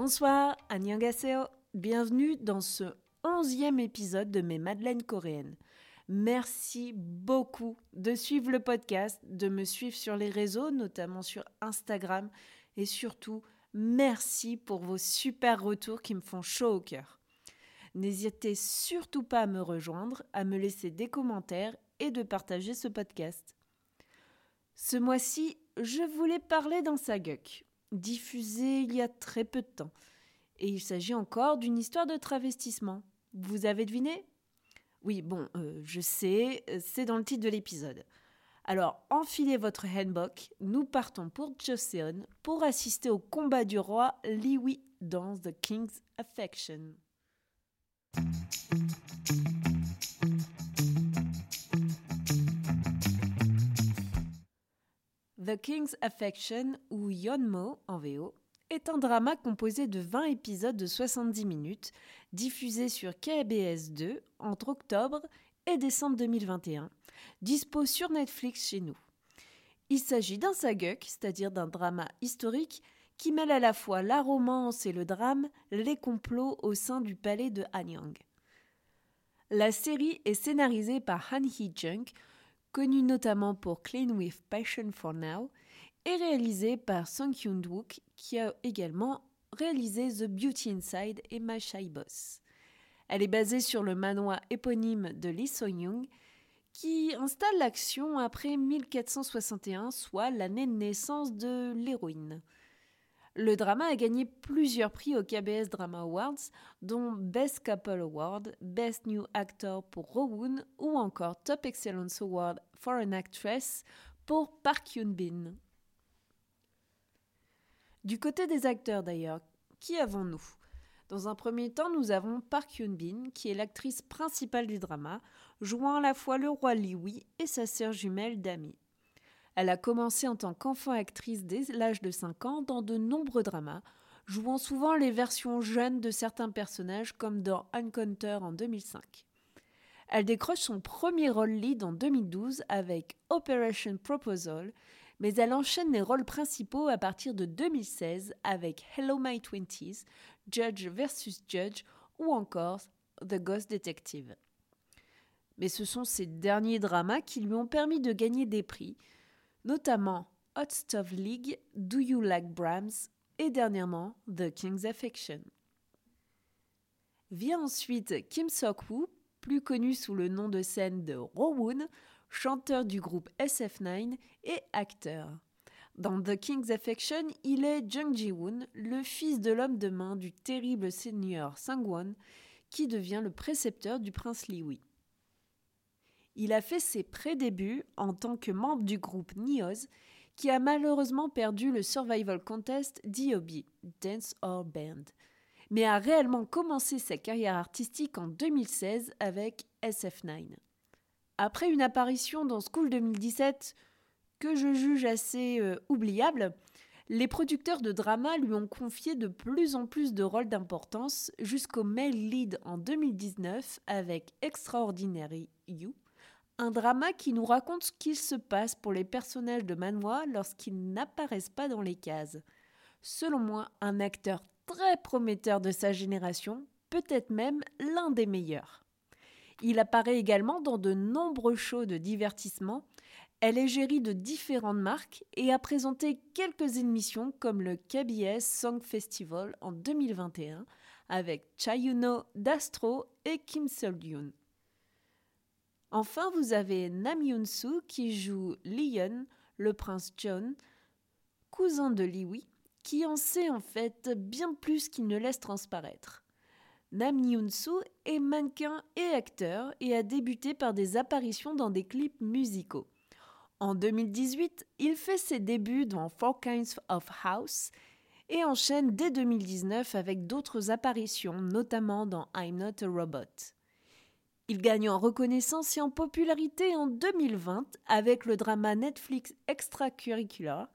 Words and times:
Bonsoir, 0.00 0.56
Annyeonghaseyo. 0.68 1.48
Bienvenue 1.74 2.36
dans 2.36 2.60
ce 2.60 2.84
onzième 3.24 3.80
épisode 3.80 4.30
de 4.30 4.40
mes 4.40 4.60
Madeleines 4.60 5.02
coréennes. 5.02 5.56
Merci 6.06 6.92
beaucoup 6.94 7.76
de 7.94 8.14
suivre 8.14 8.52
le 8.52 8.60
podcast, 8.60 9.18
de 9.24 9.48
me 9.48 9.64
suivre 9.64 9.96
sur 9.96 10.16
les 10.16 10.30
réseaux, 10.30 10.70
notamment 10.70 11.22
sur 11.22 11.44
Instagram, 11.60 12.30
et 12.76 12.86
surtout, 12.86 13.42
merci 13.74 14.56
pour 14.56 14.78
vos 14.78 14.98
super 14.98 15.60
retours 15.60 16.00
qui 16.00 16.14
me 16.14 16.20
font 16.20 16.42
chaud 16.42 16.74
au 16.74 16.80
cœur. 16.80 17.18
N'hésitez 17.96 18.54
surtout 18.54 19.24
pas 19.24 19.40
à 19.40 19.46
me 19.46 19.60
rejoindre, 19.60 20.22
à 20.32 20.44
me 20.44 20.58
laisser 20.58 20.92
des 20.92 21.08
commentaires 21.08 21.74
et 21.98 22.12
de 22.12 22.22
partager 22.22 22.74
ce 22.74 22.86
podcast. 22.86 23.56
Ce 24.76 24.96
mois-ci, 24.96 25.58
je 25.76 26.04
voulais 26.16 26.38
parler 26.38 26.82
d'un 26.82 26.96
saguk, 26.96 27.64
diffusé 27.92 28.80
il 28.80 28.94
y 28.94 29.00
a 29.00 29.08
très 29.08 29.44
peu 29.44 29.62
de 29.62 29.66
temps. 29.66 29.92
Et 30.58 30.68
il 30.68 30.80
s'agit 30.80 31.14
encore 31.14 31.58
d'une 31.58 31.78
histoire 31.78 32.06
de 32.06 32.16
travestissement. 32.16 33.02
Vous 33.32 33.66
avez 33.66 33.84
deviné? 33.84 34.26
Oui, 35.02 35.22
bon, 35.22 35.48
euh, 35.56 35.80
je 35.84 36.00
sais, 36.00 36.64
c'est 36.80 37.04
dans 37.04 37.16
le 37.16 37.24
titre 37.24 37.44
de 37.44 37.48
l'épisode. 37.48 38.04
Alors, 38.64 39.06
enfilez 39.08 39.56
votre 39.56 39.86
hanbok, 39.86 40.50
nous 40.60 40.84
partons 40.84 41.30
pour 41.30 41.54
Joseon 41.64 42.26
pour 42.42 42.62
assister 42.62 43.08
au 43.08 43.18
combat 43.18 43.64
du 43.64 43.78
roi 43.78 44.16
Liwi 44.24 44.82
dans 45.00 45.38
The 45.38 45.58
King's 45.62 46.02
Affection. 46.18 46.94
The 55.48 55.56
King's 55.56 55.96
Affection, 56.02 56.76
ou 56.90 57.08
Yonmo 57.08 57.78
en 57.88 57.96
VO, 57.96 58.34
est 58.68 58.90
un 58.90 58.98
drama 58.98 59.34
composé 59.34 59.86
de 59.86 59.98
20 59.98 60.24
épisodes 60.24 60.76
de 60.76 60.84
70 60.84 61.46
minutes, 61.46 61.92
diffusé 62.34 62.90
sur 62.90 63.18
KBS 63.18 63.92
2 63.92 64.20
entre 64.40 64.68
octobre 64.68 65.22
et 65.64 65.78
décembre 65.78 66.18
2021, 66.18 66.90
dispo 67.40 67.86
sur 67.86 68.10
Netflix 68.10 68.68
chez 68.68 68.82
nous. 68.82 68.98
Il 69.88 70.00
s'agit 70.00 70.36
d'un 70.36 70.52
saguk, 70.52 71.02
c'est-à-dire 71.06 71.50
d'un 71.50 71.66
drama 71.66 72.06
historique 72.20 72.82
qui 73.16 73.32
mêle 73.32 73.50
à 73.50 73.58
la 73.58 73.72
fois 73.72 74.02
la 74.02 74.20
romance 74.20 74.84
et 74.84 74.92
le 74.92 75.06
drame, 75.06 75.48
les 75.70 75.96
complots 75.96 76.58
au 76.62 76.74
sein 76.74 77.00
du 77.00 77.16
palais 77.16 77.48
de 77.48 77.64
Hanyang. 77.72 78.18
La 79.48 79.72
série 79.72 80.20
est 80.26 80.34
scénarisée 80.34 81.00
par 81.00 81.26
Han 81.32 81.44
Hee-jung, 81.44 82.04
connu 82.72 83.02
notamment 83.02 83.54
pour 83.54 83.82
Clean 83.82 84.10
with 84.10 84.42
Passion 84.50 84.90
for 84.92 85.14
Now, 85.14 85.50
et 86.04 86.16
réalisé 86.16 86.76
par 86.76 87.06
Song 87.06 87.32
Hyun-wook, 87.32 88.00
qui 88.16 88.38
a 88.38 88.54
également 88.62 89.22
réalisé 89.52 90.08
The 90.08 90.28
Beauty 90.28 90.70
Inside 90.70 91.20
et 91.30 91.40
My 91.40 91.60
Shy 91.60 91.88
Boss. 91.88 92.40
Elle 93.08 93.22
est 93.22 93.28
basée 93.28 93.60
sur 93.60 93.82
le 93.82 93.94
manoir 93.94 94.40
éponyme 94.50 95.12
de 95.14 95.28
Lee 95.28 95.48
So-young, 95.48 96.06
qui 96.72 97.14
installe 97.18 97.58
l'action 97.58 98.18
après 98.18 98.56
1461, 98.56 99.90
soit 99.90 100.30
l'année 100.30 100.66
de 100.66 100.72
naissance 100.72 101.32
de 101.32 101.72
l'héroïne. 101.74 102.40
Le 103.40 103.54
drama 103.54 103.84
a 103.84 103.94
gagné 103.94 104.24
plusieurs 104.24 104.90
prix 104.90 105.16
au 105.16 105.22
KBS 105.22 105.68
Drama 105.70 106.00
Awards, 106.00 106.50
dont 106.82 107.12
Best 107.12 107.64
Couple 107.64 108.00
Award, 108.00 108.56
Best 108.60 109.06
New 109.06 109.24
Actor 109.32 109.84
pour 109.84 110.06
Rowoon 110.06 110.64
ou 110.76 110.98
encore 110.98 111.40
Top 111.44 111.64
Excellence 111.64 112.20
Award 112.20 112.58
for 112.80 112.94
an 112.94 113.12
Actress 113.12 113.84
pour 114.26 114.60
Park 114.62 114.96
Hyun-bin. 114.96 115.54
Du 118.02 118.18
côté 118.18 118.48
des 118.48 118.66
acteurs 118.66 119.04
d'ailleurs, 119.04 119.40
qui 119.78 119.96
avons-nous? 119.98 120.42
Dans 121.08 121.28
un 121.28 121.36
premier 121.36 121.70
temps, 121.72 121.90
nous 121.90 122.10
avons 122.10 122.40
Park 122.40 122.80
Hyun-bin, 122.80 123.30
qui 123.32 123.50
est 123.50 123.54
l'actrice 123.54 124.02
principale 124.02 124.66
du 124.66 124.80
drama, 124.80 125.20
jouant 125.60 125.94
à 125.94 126.00
la 126.00 126.14
fois 126.14 126.38
le 126.38 126.50
roi 126.50 126.74
Liwi 126.74 127.24
et 127.38 127.46
sa 127.46 127.66
sœur 127.66 127.92
jumelle 127.92 128.40
Dami. 128.40 128.74
Elle 129.60 129.70
a 129.70 129.76
commencé 129.76 130.28
en 130.28 130.36
tant 130.36 130.54
qu'enfant 130.54 130.92
actrice 130.92 131.44
dès 131.44 131.64
l'âge 131.72 132.00
de 132.00 132.12
5 132.12 132.44
ans 132.44 132.62
dans 132.62 132.80
de 132.80 132.96
nombreux 132.96 133.42
dramas, 133.42 133.82
jouant 134.24 134.56
souvent 134.56 134.94
les 134.94 135.10
versions 135.10 135.60
jeunes 135.60 136.00
de 136.00 136.12
certains 136.12 136.48
personnages 136.48 137.10
comme 137.10 137.42
dans 137.42 137.66
Encounter 137.72 138.38
en 138.40 138.52
2005. 138.52 139.02
Elle 140.10 140.26
décroche 140.26 140.60
son 140.60 140.78
premier 140.78 141.28
rôle 141.28 141.50
lead 141.50 141.82
en 141.82 141.92
2012 141.92 142.62
avec 142.68 143.16
Operation 143.30 143.96
Proposal, 143.96 144.72
mais 145.18 145.34
elle 145.34 145.52
enchaîne 145.52 145.90
les 145.90 146.02
rôles 146.02 146.24
principaux 146.24 146.86
à 146.86 146.96
partir 146.96 147.34
de 147.34 147.44
2016 147.44 148.34
avec 148.44 148.86
Hello 148.96 149.18
My 149.18 149.40
Twenties, 149.40 150.04
Judge 150.52 150.86
vs 150.86 151.42
Judge 151.48 151.82
ou 152.20 152.32
encore 152.32 152.82
The 153.28 153.42
Ghost 153.42 153.68
Detective. 153.68 154.36
Mais 155.58 155.68
ce 155.68 155.84
sont 155.84 156.04
ces 156.04 156.26
derniers 156.26 156.78
dramas 156.78 157.22
qui 157.22 157.40
lui 157.40 157.54
ont 157.54 157.66
permis 157.66 157.98
de 157.98 158.12
gagner 158.12 158.46
des 158.46 158.62
prix, 158.62 158.96
notamment 159.68 160.30
Hot 160.56 160.70
Stuff 160.70 161.12
League, 161.12 161.58
Do 161.76 162.00
You 162.00 162.22
Like 162.22 162.48
Brahms 162.48 163.10
et 163.38 163.50
dernièrement 163.50 164.16
The 164.26 164.50
King's 164.50 164.86
Affection. 164.86 165.42
Vient 167.30 167.60
ensuite 167.60 168.26
Kim 168.30 168.48
Sok-woo, 168.48 169.08
plus 169.42 169.60
connu 169.60 169.94
sous 169.94 170.14
le 170.14 170.28
nom 170.28 170.48
de 170.48 170.62
scène 170.62 171.04
de 171.04 171.14
Rowoon, 171.14 171.86
chanteur 172.30 172.86
du 172.86 172.98
groupe 173.02 173.28
SF9 173.38 174.16
et 174.44 174.60
acteur. 174.72 175.38
Dans 175.96 176.22
The 176.22 176.40
King's 176.40 176.70
Affection, 176.70 177.28
il 177.44 177.66
est 177.66 177.84
Jung 177.90 178.16
Ji-woon, 178.16 178.66
le 178.72 179.02
fils 179.02 179.38
de 179.38 179.52
l'homme 179.52 179.76
de 179.76 179.90
main 179.90 180.16
du 180.16 180.32
terrible 180.32 180.90
seigneur 180.90 181.58
Sangwon, 181.58 182.14
qui 182.70 182.86
devient 182.86 183.20
le 183.22 183.30
précepteur 183.30 184.00
du 184.00 184.12
prince 184.12 184.46
Liwi. 184.48 184.80
Il 186.40 186.52
a 186.52 186.60
fait 186.60 186.78
ses 186.78 187.02
pré-débuts 187.02 187.82
en 187.96 188.14
tant 188.14 188.36
que 188.36 188.52
membre 188.52 188.84
du 188.84 188.96
groupe 188.96 189.34
NIOZ, 189.34 189.88
qui 190.36 190.50
a 190.50 190.60
malheureusement 190.60 191.28
perdu 191.28 191.72
le 191.72 191.82
Survival 191.82 192.42
Contest 192.42 193.00
d'IOB, 193.02 193.64
Dance 194.00 194.36
or 194.40 194.64
Band, 194.64 195.02
mais 195.70 195.84
a 195.84 195.98
réellement 195.98 196.44
commencé 196.44 197.00
sa 197.00 197.18
carrière 197.18 197.56
artistique 197.56 198.18
en 198.18 198.28
2016 198.28 199.10
avec 199.18 199.66
SF9. 199.82 200.46
Après 201.38 201.68
une 201.68 201.82
apparition 201.82 202.44
dans 202.44 202.60
School 202.60 202.88
2017 202.88 203.74
que 204.38 204.54
je 204.54 204.72
juge 204.72 205.04
assez 205.06 205.58
euh, 205.58 205.74
oubliable, 205.88 206.54
les 207.08 207.26
producteurs 207.26 207.80
de 207.80 207.90
drama 207.90 208.38
lui 208.38 208.54
ont 208.54 208.68
confié 208.68 209.16
de 209.16 209.26
plus 209.26 209.74
en 209.74 209.86
plus 209.86 210.14
de 210.14 210.22
rôles 210.22 210.48
d'importance 210.48 211.32
jusqu'au 211.40 211.82
male 211.82 212.12
lead 212.12 212.60
en 212.62 212.78
2019 212.78 213.80
avec 213.88 214.34
Extraordinary 214.40 215.48
You, 215.66 215.94
un 216.58 216.72
drama 216.72 217.12
qui 217.12 217.32
nous 217.32 217.44
raconte 217.44 217.84
ce 217.84 217.92
qu'il 217.92 218.16
se 218.16 218.34
passe 218.34 218.74
pour 218.74 218.92
les 218.92 219.04
personnages 219.04 219.64
de 219.64 219.74
Manoa 219.74 220.26
lorsqu'ils 220.26 220.92
n'apparaissent 220.92 221.50
pas 221.50 221.68
dans 221.68 221.82
les 221.82 221.94
cases. 221.94 222.38
Selon 223.00 223.38
moi, 223.38 223.68
un 223.80 224.00
acteur 224.00 224.42
très 224.66 224.96
prometteur 224.96 225.60
de 225.60 225.70
sa 225.70 225.92
génération, 225.92 226.66
peut-être 226.90 227.30
même 227.30 227.60
l'un 227.78 228.10
des 228.10 228.26
meilleurs. 228.26 228.84
Il 229.62 229.78
apparaît 229.78 230.18
également 230.18 230.60
dans 230.60 230.78
de 230.78 230.94
nombreux 230.94 231.56
shows 231.56 231.86
de 231.86 231.96
divertissement. 231.96 232.84
Elle 233.40 233.58
est 233.58 233.68
gérée 233.68 234.00
de 234.00 234.12
différentes 234.12 234.78
marques 234.78 235.24
et 235.36 235.52
a 235.52 235.58
présenté 235.58 236.20
quelques 236.34 236.76
émissions 236.76 237.32
comme 237.38 237.62
le 237.62 237.76
KBS 237.76 238.40
Song 238.40 238.82
Festival 238.82 239.56
en 239.60 239.70
2021 239.70 240.66
avec 241.08 241.48
Chayuno 241.56 242.24
d'Astro 242.34 243.06
et 243.24 243.38
Kim 243.38 243.68
Sol-yoon. 243.68 244.32
Enfin, 245.90 246.30
vous 246.36 246.52
avez 246.52 246.90
Nam 246.90 247.22
Yoon-soo 247.22 247.80
qui 247.88 248.14
joue 248.14 248.56
Leon, 248.64 249.24
le 249.56 249.72
prince 249.72 250.12
John, 250.18 250.54
cousin 251.50 251.90
de 251.90 252.04
Liwi, 252.04 252.46
qui 252.82 253.06
en 253.06 253.16
sait 253.16 253.48
en 253.48 253.60
fait 253.60 254.10
bien 254.14 254.52
plus 254.52 254.90
qu'il 254.90 255.06
ne 255.06 255.16
laisse 255.16 255.40
transparaître. 255.40 256.22
Nam 256.92 257.18
Yoon-soo 257.18 257.82
est 258.04 258.18
mannequin 258.18 258.82
et 258.96 259.14
acteur 259.14 259.74
et 259.80 259.96
a 259.96 260.02
débuté 260.02 260.54
par 260.54 260.74
des 260.74 260.96
apparitions 260.96 261.54
dans 261.54 261.70
des 261.70 261.84
clips 261.84 262.20
musicaux. 262.20 262.86
En 263.60 263.74
2018, 263.74 264.66
il 264.78 264.94
fait 264.94 265.18
ses 265.18 265.40
débuts 265.40 265.86
dans 265.86 266.08
Four 266.08 266.40
Kinds 266.40 266.80
of 266.88 267.04
House 267.24 267.70
et 268.28 268.44
enchaîne 268.44 268.90
dès 268.90 269.10
2019 269.10 269.94
avec 269.94 270.26
d'autres 270.26 270.70
apparitions, 270.70 271.40
notamment 271.40 272.06
dans 272.06 272.28
I'm 272.36 272.56
Not 272.56 272.84
a 272.84 272.88
Robot. 272.88 273.57
Il 274.50 274.62
gagne 274.62 274.88
en 274.88 274.98
reconnaissance 274.98 275.76
et 275.76 275.82
en 275.82 275.90
popularité 275.90 276.74
en 276.74 276.86
2020 276.86 277.66
avec 277.86 278.24
le 278.24 278.38
drama 278.38 278.74
Netflix 278.74 279.34
Extracurricular, 279.46 280.68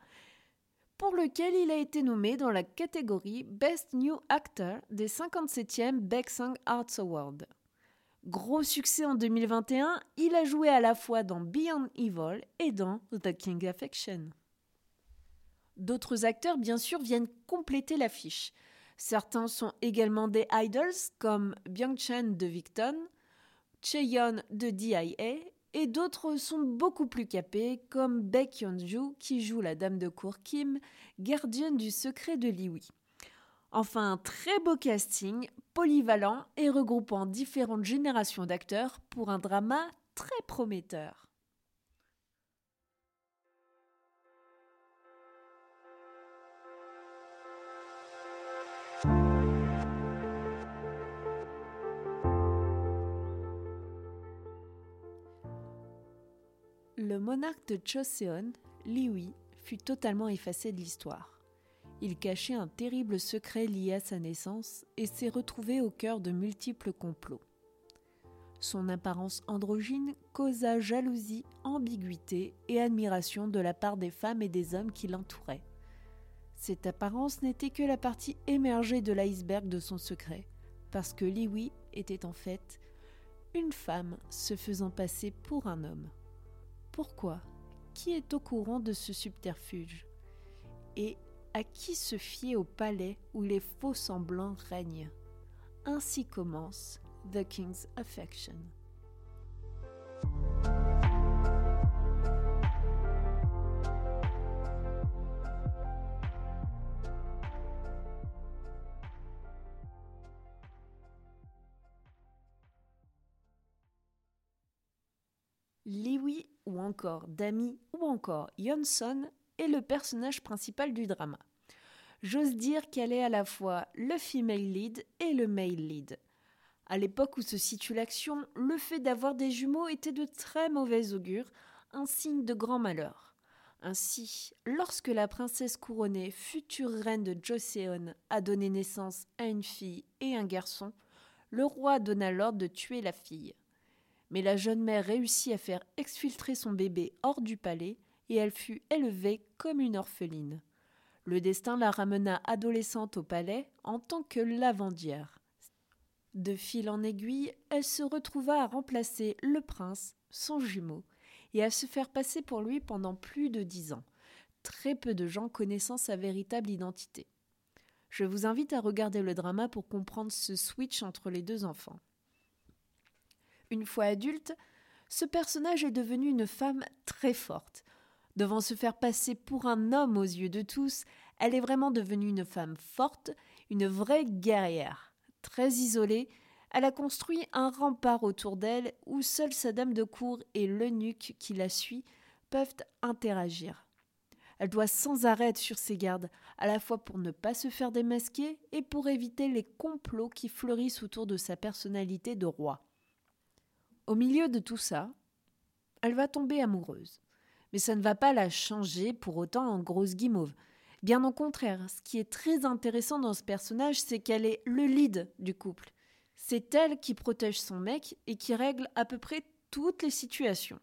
pour 1.00 1.16
lequel 1.16 1.56
il 1.56 1.72
a 1.72 1.78
été 1.78 2.04
nommé 2.04 2.38
dans 2.38 2.52
la 2.52 2.62
catégorie 2.62 3.44
Best 3.44 3.94
New 3.94 4.20
Actor 4.30 4.78
des 4.92 5.08
57e 5.08 6.00
Baeksang 6.00 6.54
Arts 6.68 7.00
Awards. 7.00 7.46
Gros 8.28 8.62
succès 8.62 9.06
en 9.06 9.16
2021, 9.16 10.00
il 10.18 10.36
a 10.36 10.44
joué 10.44 10.70
à 10.70 10.80
la 10.80 10.94
fois 10.94 11.24
dans 11.24 11.42
Beyond 11.42 11.90
Evil 11.96 12.42
et 12.60 12.72
dans 12.72 13.00
The 13.24 13.36
King 13.36 13.66
Affection. 13.68 14.30
D'autres 15.78 16.26
acteurs, 16.26 16.60
bien 16.60 16.78
sûr, 16.78 17.00
viennent 17.02 17.28
compléter 17.48 17.98
l'affiche. 17.98 18.54
Certains 18.98 19.48
sont 19.48 19.74
également 19.82 20.28
des 20.28 20.46
idols 20.54 20.94
comme 21.18 21.56
Byung-chen 21.68 22.38
de 22.38 22.46
Victon, 22.46 22.96
Cheon 23.84 24.42
de 24.50 24.70
DIA 24.70 25.04
et 25.74 25.88
d'autres 25.88 26.38
sont 26.38 26.60
beaucoup 26.60 27.06
plus 27.06 27.28
capés 27.28 27.82
comme 27.90 28.22
Baek 28.22 28.62
Hyun-ju 28.62 29.14
qui 29.20 29.42
joue 29.42 29.60
la 29.60 29.76
dame 29.76 29.98
de 29.98 30.08
cour 30.08 30.38
Kim, 30.42 30.80
gardienne 31.20 31.76
du 31.76 31.92
secret 31.92 32.38
de 32.38 32.48
Liwi. 32.48 32.88
Enfin, 33.72 34.20
très 34.24 34.58
beau 34.60 34.78
casting, 34.78 35.50
polyvalent 35.74 36.46
et 36.56 36.70
regroupant 36.70 37.26
différentes 37.26 37.84
générations 37.84 38.46
d'acteurs 38.46 39.00
pour 39.10 39.30
un 39.30 39.40
drama 39.40 39.90
très 40.16 40.42
prometteur. 40.48 41.28
Le 57.06 57.20
monarque 57.20 57.68
de 57.68 57.78
Joseon, 57.84 58.54
Liwi, 58.86 59.34
fut 59.60 59.76
totalement 59.76 60.30
effacé 60.30 60.72
de 60.72 60.78
l'histoire. 60.78 61.38
Il 62.00 62.18
cachait 62.18 62.54
un 62.54 62.70
terrible 62.70 63.20
secret 63.20 63.66
lié 63.66 63.96
à 63.96 64.00
sa 64.00 64.20
naissance 64.20 64.86
et 64.96 65.06
s'est 65.06 65.28
retrouvé 65.28 65.82
au 65.82 65.90
cœur 65.90 66.22
de 66.22 66.32
multiples 66.32 66.94
complots. 66.94 67.42
Son 68.62 68.88
apparence 68.88 69.44
androgyne 69.48 70.16
causa 70.32 70.80
jalousie, 70.80 71.44
ambiguïté 71.66 72.54
et 72.70 72.80
admiration 72.80 73.50
de 73.50 73.60
la 73.60 73.74
part 73.74 73.98
des 73.98 74.12
femmes 74.12 74.42
et 74.42 74.48
des 74.48 74.74
hommes 74.74 74.94
qui 74.94 75.10
l'entouraient. 75.10 75.66
Cette 76.56 76.88
apparence 76.88 77.42
n'était 77.42 77.70
que 77.70 77.84
la 77.84 77.98
partie 77.98 78.38
émergée 78.48 79.02
de 79.02 79.12
l'iceberg 79.12 79.68
de 79.68 79.80
son 79.80 79.98
secret, 79.98 80.48
parce 80.90 81.14
que 81.14 81.26
Liwi 81.26 81.74
était 81.92 82.26
en 82.26 82.32
fait 82.32 82.80
une 83.54 83.74
femme 83.74 84.16
se 84.30 84.56
faisant 84.56 84.90
passer 84.90 85.32
pour 85.32 85.68
un 85.68 85.84
homme. 85.84 86.08
Pourquoi? 86.94 87.42
Qui 87.96 88.12
est 88.12 88.36
au 88.36 88.40
courant 88.40 88.80
de 88.80 88.94
ce 88.94 89.14
subterfuge? 89.14 90.06
Et 90.96 91.18
à 91.56 91.64
qui 91.64 91.96
se 91.96 92.20
fier 92.20 92.56
au 92.56 92.64
palais 92.64 93.18
où 93.34 93.42
les 93.42 93.60
faux 93.60 93.96
semblants 93.96 94.56
règnent? 94.70 95.10
Ainsi 95.86 96.24
commence 96.24 97.02
The 97.32 97.48
King's 97.48 97.88
Affection. 97.96 98.56
Ou 116.66 116.80
encore 116.80 117.28
Dami 117.28 117.78
ou 117.94 118.06
encore 118.06 118.50
Yonson 118.58 119.30
est 119.58 119.68
le 119.68 119.82
personnage 119.82 120.42
principal 120.42 120.94
du 120.94 121.08
drama. 121.08 121.40
J'ose 122.22 122.56
dire 122.56 122.90
qu'elle 122.90 123.12
est 123.12 123.24
à 123.24 123.30
la 123.30 123.46
fois 123.46 123.88
le 123.96 124.18
female 124.18 124.72
lead 124.72 125.06
et 125.20 125.34
le 125.34 125.48
male 125.48 125.76
lead. 125.76 126.18
À 126.86 126.98
l'époque 126.98 127.38
où 127.38 127.42
se 127.42 127.58
situe 127.58 127.94
l'action, 127.94 128.46
le 128.56 128.78
fait 128.78 129.00
d'avoir 129.00 129.36
des 129.36 129.52
jumeaux 129.52 129.88
était 129.88 130.12
de 130.12 130.26
très 130.26 130.70
mauvais 130.70 131.14
augure, 131.14 131.52
un 131.92 132.06
signe 132.06 132.46
de 132.46 132.54
grand 132.54 132.80
malheur. 132.80 133.36
Ainsi, 133.82 134.52
lorsque 134.66 135.10
la 135.10 135.28
princesse 135.28 135.76
couronnée, 135.76 136.32
future 136.32 136.90
reine 136.90 137.24
de 137.24 137.38
Joseon, 137.42 138.14
a 138.30 138.40
donné 138.40 138.70
naissance 138.70 139.26
à 139.38 139.46
une 139.46 139.64
fille 139.64 140.06
et 140.22 140.38
un 140.38 140.46
garçon, 140.46 140.94
le 141.50 141.66
roi 141.66 142.00
donna 142.00 142.32
l'ordre 142.32 142.60
de 142.60 142.68
tuer 142.68 143.02
la 143.02 143.12
fille. 143.12 143.54
Mais 144.34 144.42
la 144.42 144.58
jeune 144.58 144.82
mère 144.82 145.06
réussit 145.06 145.54
à 145.54 145.60
faire 145.60 145.84
exfiltrer 145.96 146.56
son 146.56 146.72
bébé 146.72 147.14
hors 147.22 147.40
du 147.40 147.56
palais 147.56 148.00
et 148.30 148.36
elle 148.38 148.50
fut 148.50 148.82
élevée 148.90 149.46
comme 149.60 149.80
une 149.80 149.96
orpheline. 149.96 150.60
Le 151.26 151.40
destin 151.40 151.78
la 151.78 151.92
ramena 151.92 152.42
adolescente 152.44 153.18
au 153.18 153.22
palais 153.22 153.70
en 153.84 154.00
tant 154.00 154.24
que 154.24 154.40
lavandière. 154.40 155.38
De 156.34 156.56
fil 156.56 156.90
en 156.90 157.04
aiguille, 157.04 157.54
elle 157.70 157.84
se 157.84 158.02
retrouva 158.02 158.64
à 158.64 158.66
remplacer 158.66 159.38
le 159.44 159.62
prince, 159.62 160.16
son 160.32 160.60
jumeau, 160.60 161.04
et 161.54 161.64
à 161.64 161.70
se 161.70 161.86
faire 161.86 162.10
passer 162.10 162.42
pour 162.42 162.62
lui 162.62 162.80
pendant 162.80 163.14
plus 163.14 163.52
de 163.52 163.62
dix 163.62 163.94
ans, 163.94 164.04
très 164.64 164.96
peu 164.96 165.14
de 165.14 165.28
gens 165.28 165.48
connaissant 165.48 165.98
sa 165.98 166.16
véritable 166.16 166.72
identité. 166.72 167.28
Je 168.10 168.26
vous 168.26 168.48
invite 168.48 168.74
à 168.74 168.82
regarder 168.82 169.22
le 169.22 169.36
drama 169.36 169.70
pour 169.70 169.88
comprendre 169.88 170.32
ce 170.32 170.56
switch 170.56 171.04
entre 171.04 171.30
les 171.30 171.44
deux 171.44 171.66
enfants. 171.66 172.00
Une 173.74 173.88
fois 173.88 174.06
adulte, 174.06 174.56
ce 175.10 175.26
personnage 175.26 175.84
est 175.84 175.90
devenu 175.90 176.30
une 176.30 176.46
femme 176.46 176.86
très 177.08 177.34
forte. 177.34 177.84
Devant 178.36 178.62
se 178.62 178.76
faire 178.76 178.94
passer 178.94 179.34
pour 179.34 179.66
un 179.66 179.94
homme 179.94 180.16
aux 180.16 180.22
yeux 180.22 180.50
de 180.50 180.62
tous, 180.62 181.06
elle 181.40 181.56
est 181.56 181.60
vraiment 181.60 181.90
devenue 181.90 182.30
une 182.30 182.46
femme 182.46 182.76
forte, 182.78 183.32
une 183.72 183.88
vraie 183.88 184.26
guerrière. 184.26 185.12
Très 185.42 185.70
isolée, 185.70 186.30
elle 186.70 186.86
a 186.86 186.92
construit 186.92 187.48
un 187.52 187.72
rempart 187.72 188.22
autour 188.22 188.58
d'elle 188.58 188.94
où 189.08 189.24
seule 189.24 189.54
sa 189.54 189.72
dame 189.72 189.96
de 189.96 190.04
cour 190.04 190.38
et 190.54 190.68
l'eunuque 190.68 191.36
qui 191.40 191.56
la 191.56 191.68
suit 191.68 192.06
peuvent 192.52 192.76
interagir. 193.02 193.88
Elle 194.60 194.70
doit 194.70 194.86
sans 194.86 195.26
arrêt 195.26 195.56
sur 195.56 195.80
ses 195.80 195.98
gardes, 195.98 196.30
à 196.60 196.68
la 196.68 196.80
fois 196.80 197.04
pour 197.04 197.18
ne 197.18 197.32
pas 197.32 197.56
se 197.56 197.72
faire 197.72 197.92
démasquer 197.92 198.60
et 198.72 198.84
pour 198.84 199.08
éviter 199.08 199.48
les 199.48 199.64
complots 199.64 200.30
qui 200.30 200.48
fleurissent 200.48 201.02
autour 201.02 201.26
de 201.26 201.38
sa 201.38 201.56
personnalité 201.56 202.36
de 202.36 202.46
roi. 202.46 202.86
Au 204.06 204.16
milieu 204.16 204.50
de 204.50 204.60
tout 204.60 204.78
ça, 204.78 205.10
elle 206.02 206.16
va 206.16 206.28
tomber 206.28 206.62
amoureuse. 206.62 207.22
Mais 207.72 207.80
ça 207.80 207.96
ne 207.96 208.02
va 208.02 208.16
pas 208.16 208.34
la 208.34 208.50
changer 208.50 209.14
pour 209.14 209.38
autant 209.38 209.66
en 209.66 209.80
grosse 209.80 210.16
guimauve. 210.16 210.54
Bien 211.02 211.24
au 211.24 211.32
contraire, 211.32 211.90
ce 211.90 212.02
qui 212.02 212.20
est 212.20 212.30
très 212.30 212.66
intéressant 212.66 213.20
dans 213.20 213.34
ce 213.34 213.44
personnage, 213.44 214.02
c'est 214.02 214.20
qu'elle 214.20 214.46
est 214.46 214.62
le 214.66 214.86
lead 214.86 215.32
du 215.40 215.54
couple. 215.54 215.92
C'est 216.36 216.76
elle 216.76 217.00
qui 217.00 217.14
protège 217.14 217.60
son 217.60 217.80
mec 217.80 218.18
et 218.28 218.36
qui 218.36 218.54
règle 218.56 218.90
à 218.96 219.06
peu 219.06 219.18
près 219.18 219.44
toutes 219.72 220.04
les 220.04 220.10
situations. 220.10 220.80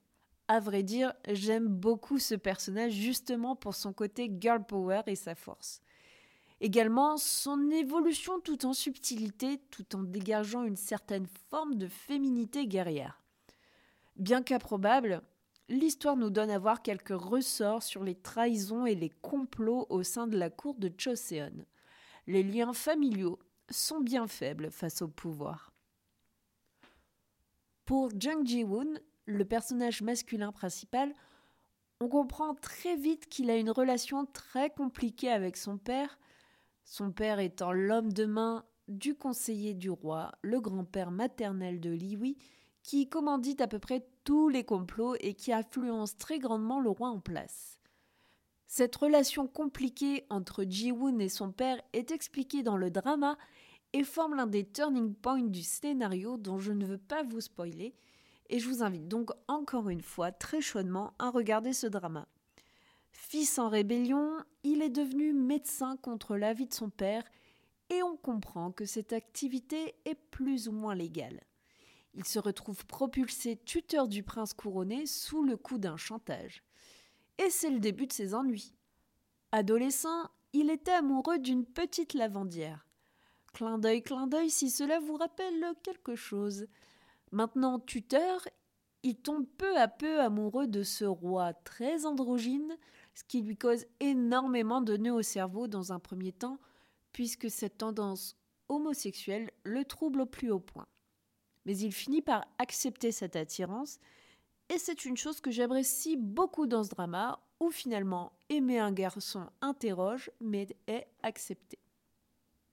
À 0.48 0.58
vrai 0.58 0.82
dire, 0.82 1.12
j'aime 1.28 1.68
beaucoup 1.68 2.18
ce 2.18 2.34
personnage 2.34 2.92
justement 2.92 3.54
pour 3.54 3.74
son 3.74 3.92
côté 3.92 4.30
girl 4.40 4.64
power 4.64 5.02
et 5.06 5.14
sa 5.14 5.34
force. 5.34 5.80
Également, 6.60 7.16
son 7.16 7.70
évolution 7.70 8.38
tout 8.40 8.66
en 8.66 8.74
subtilité, 8.74 9.58
tout 9.70 9.96
en 9.96 10.02
dégageant 10.02 10.64
une 10.64 10.76
certaine 10.76 11.26
forme 11.48 11.76
de 11.76 11.88
féminité 11.88 12.66
guerrière. 12.66 13.22
Bien 14.16 14.42
qu'improbable, 14.42 15.22
l'histoire 15.70 16.16
nous 16.16 16.28
donne 16.28 16.50
à 16.50 16.58
voir 16.58 16.82
quelques 16.82 17.18
ressorts 17.18 17.82
sur 17.82 18.04
les 18.04 18.14
trahisons 18.14 18.84
et 18.84 18.94
les 18.94 19.08
complots 19.08 19.86
au 19.88 20.02
sein 20.02 20.26
de 20.26 20.36
la 20.36 20.50
cour 20.50 20.74
de 20.74 20.92
Choseon. 20.96 21.64
Les 22.26 22.42
liens 22.42 22.74
familiaux 22.74 23.38
sont 23.70 24.00
bien 24.00 24.26
faibles 24.26 24.70
face 24.70 25.00
au 25.00 25.08
pouvoir. 25.08 25.72
Pour 27.86 28.10
Jung 28.20 28.46
Ji-woon, 28.46 29.00
le 29.24 29.44
personnage 29.44 30.02
masculin 30.02 30.52
principal, 30.52 31.14
on 32.00 32.08
comprend 32.08 32.54
très 32.54 32.96
vite 32.96 33.26
qu'il 33.28 33.50
a 33.50 33.56
une 33.56 33.70
relation 33.70 34.26
très 34.26 34.70
compliquée 34.70 35.30
avec 35.30 35.56
son 35.56 35.78
père, 35.78 36.18
son 36.90 37.12
père 37.12 37.38
étant 37.38 37.70
l'homme 37.73 38.12
de 38.12 38.25
main 38.25 38.64
du 38.88 39.14
conseiller 39.14 39.75
du 39.75 39.90
roi, 39.90 40.32
le 40.42 40.61
grand-père 40.61 41.12
maternel 41.12 41.78
de 41.78 41.90
Liwi, 41.90 42.37
qui 42.82 43.09
commandite 43.09 43.61
à 43.61 43.68
peu 43.68 43.78
près 43.78 44.04
tous 44.25 44.49
les 44.49 44.64
complots 44.64 45.14
et 45.20 45.35
qui 45.35 45.52
influence 45.52 46.18
très 46.18 46.40
grandement 46.40 46.80
le 46.80 46.90
roi 46.90 47.09
en 47.09 47.20
place. 47.20 47.80
Cette 48.66 48.97
relation 48.97 49.47
compliquée 49.47 50.26
entre 50.30 50.64
Ji-woon 50.64 51.20
et 51.20 51.28
son 51.28 51.52
père 51.52 51.80
est 51.92 52.11
expliquée 52.11 52.64
dans 52.64 52.76
le 52.76 52.90
drama 52.90 53.38
et 53.92 54.02
forme 54.02 54.35
l'un 54.35 54.49
des 54.49 54.64
turning 54.64 55.14
points 55.14 55.42
du 55.42 55.62
scénario 55.62 56.38
dont 56.38 56.59
je 56.59 56.73
ne 56.73 56.87
veux 56.87 56.99
pas 56.99 57.23
vous 57.23 57.40
spoiler, 57.40 57.94
et 58.49 58.59
je 58.59 58.68
vous 58.68 58.82
invite 58.82 59.06
donc 59.06 59.30
encore 59.47 59.90
une 59.90 60.02
fois 60.02 60.32
très 60.32 60.61
chaudement 60.61 61.14
à 61.20 61.30
regarder 61.30 61.73
ce 61.73 61.87
drama. 61.87 62.26
Fils 63.22 63.58
en 63.58 63.68
rébellion, 63.68 64.38
il 64.64 64.80
est 64.80 64.88
devenu 64.88 65.34
médecin 65.34 65.98
contre 65.98 66.36
l'avis 66.36 66.66
de 66.66 66.72
son 66.72 66.88
père 66.88 67.22
et 67.90 68.02
on 68.02 68.16
comprend 68.16 68.72
que 68.72 68.86
cette 68.86 69.12
activité 69.12 69.94
est 70.06 70.14
plus 70.14 70.68
ou 70.68 70.72
moins 70.72 70.94
légale. 70.94 71.42
Il 72.14 72.24
se 72.24 72.38
retrouve 72.38 72.86
propulsé 72.86 73.56
tuteur 73.56 74.08
du 74.08 74.22
prince 74.22 74.54
couronné 74.54 75.04
sous 75.04 75.44
le 75.44 75.58
coup 75.58 75.76
d'un 75.76 75.98
chantage. 75.98 76.64
Et 77.36 77.50
c'est 77.50 77.68
le 77.68 77.78
début 77.78 78.06
de 78.06 78.12
ses 78.12 78.34
ennuis. 78.34 78.74
Adolescent, 79.52 80.30
il 80.54 80.70
était 80.70 80.90
amoureux 80.90 81.38
d'une 81.38 81.66
petite 81.66 82.14
lavandière. 82.14 82.88
Clin 83.52 83.78
d'œil, 83.78 84.02
clin 84.02 84.28
d'œil 84.28 84.48
si 84.48 84.70
cela 84.70 84.98
vous 84.98 85.16
rappelle 85.16 85.74
quelque 85.84 86.16
chose. 86.16 86.66
Maintenant 87.32 87.80
tuteur, 87.80 88.40
il 89.02 89.16
tombe 89.16 89.46
peu 89.58 89.76
à 89.76 89.88
peu 89.88 90.20
amoureux 90.20 90.66
de 90.66 90.82
ce 90.82 91.04
roi 91.04 91.52
très 91.52 92.06
androgyne, 92.06 92.76
ce 93.14 93.24
qui 93.24 93.42
lui 93.42 93.56
cause 93.56 93.86
énormément 94.00 94.80
de 94.80 94.96
nœuds 94.96 95.14
au 95.14 95.22
cerveau 95.22 95.66
dans 95.66 95.92
un 95.92 95.98
premier 95.98 96.32
temps, 96.32 96.58
puisque 97.12 97.50
cette 97.50 97.78
tendance 97.78 98.36
homosexuelle 98.68 99.50
le 99.64 99.84
trouble 99.84 100.22
au 100.22 100.26
plus 100.26 100.50
haut 100.50 100.60
point. 100.60 100.86
Mais 101.66 101.76
il 101.76 101.92
finit 101.92 102.22
par 102.22 102.46
accepter 102.58 103.12
cette 103.12 103.36
attirance, 103.36 103.98
et 104.68 104.78
c'est 104.78 105.04
une 105.04 105.16
chose 105.16 105.40
que 105.40 105.50
j'apprécie 105.50 106.16
beaucoup 106.16 106.66
dans 106.66 106.84
ce 106.84 106.90
drama, 106.90 107.40
où 107.58 107.70
finalement 107.70 108.32
aimer 108.48 108.78
un 108.78 108.92
garçon 108.92 109.46
interroge, 109.60 110.30
mais 110.40 110.68
est 110.86 111.06
accepté. 111.22 111.78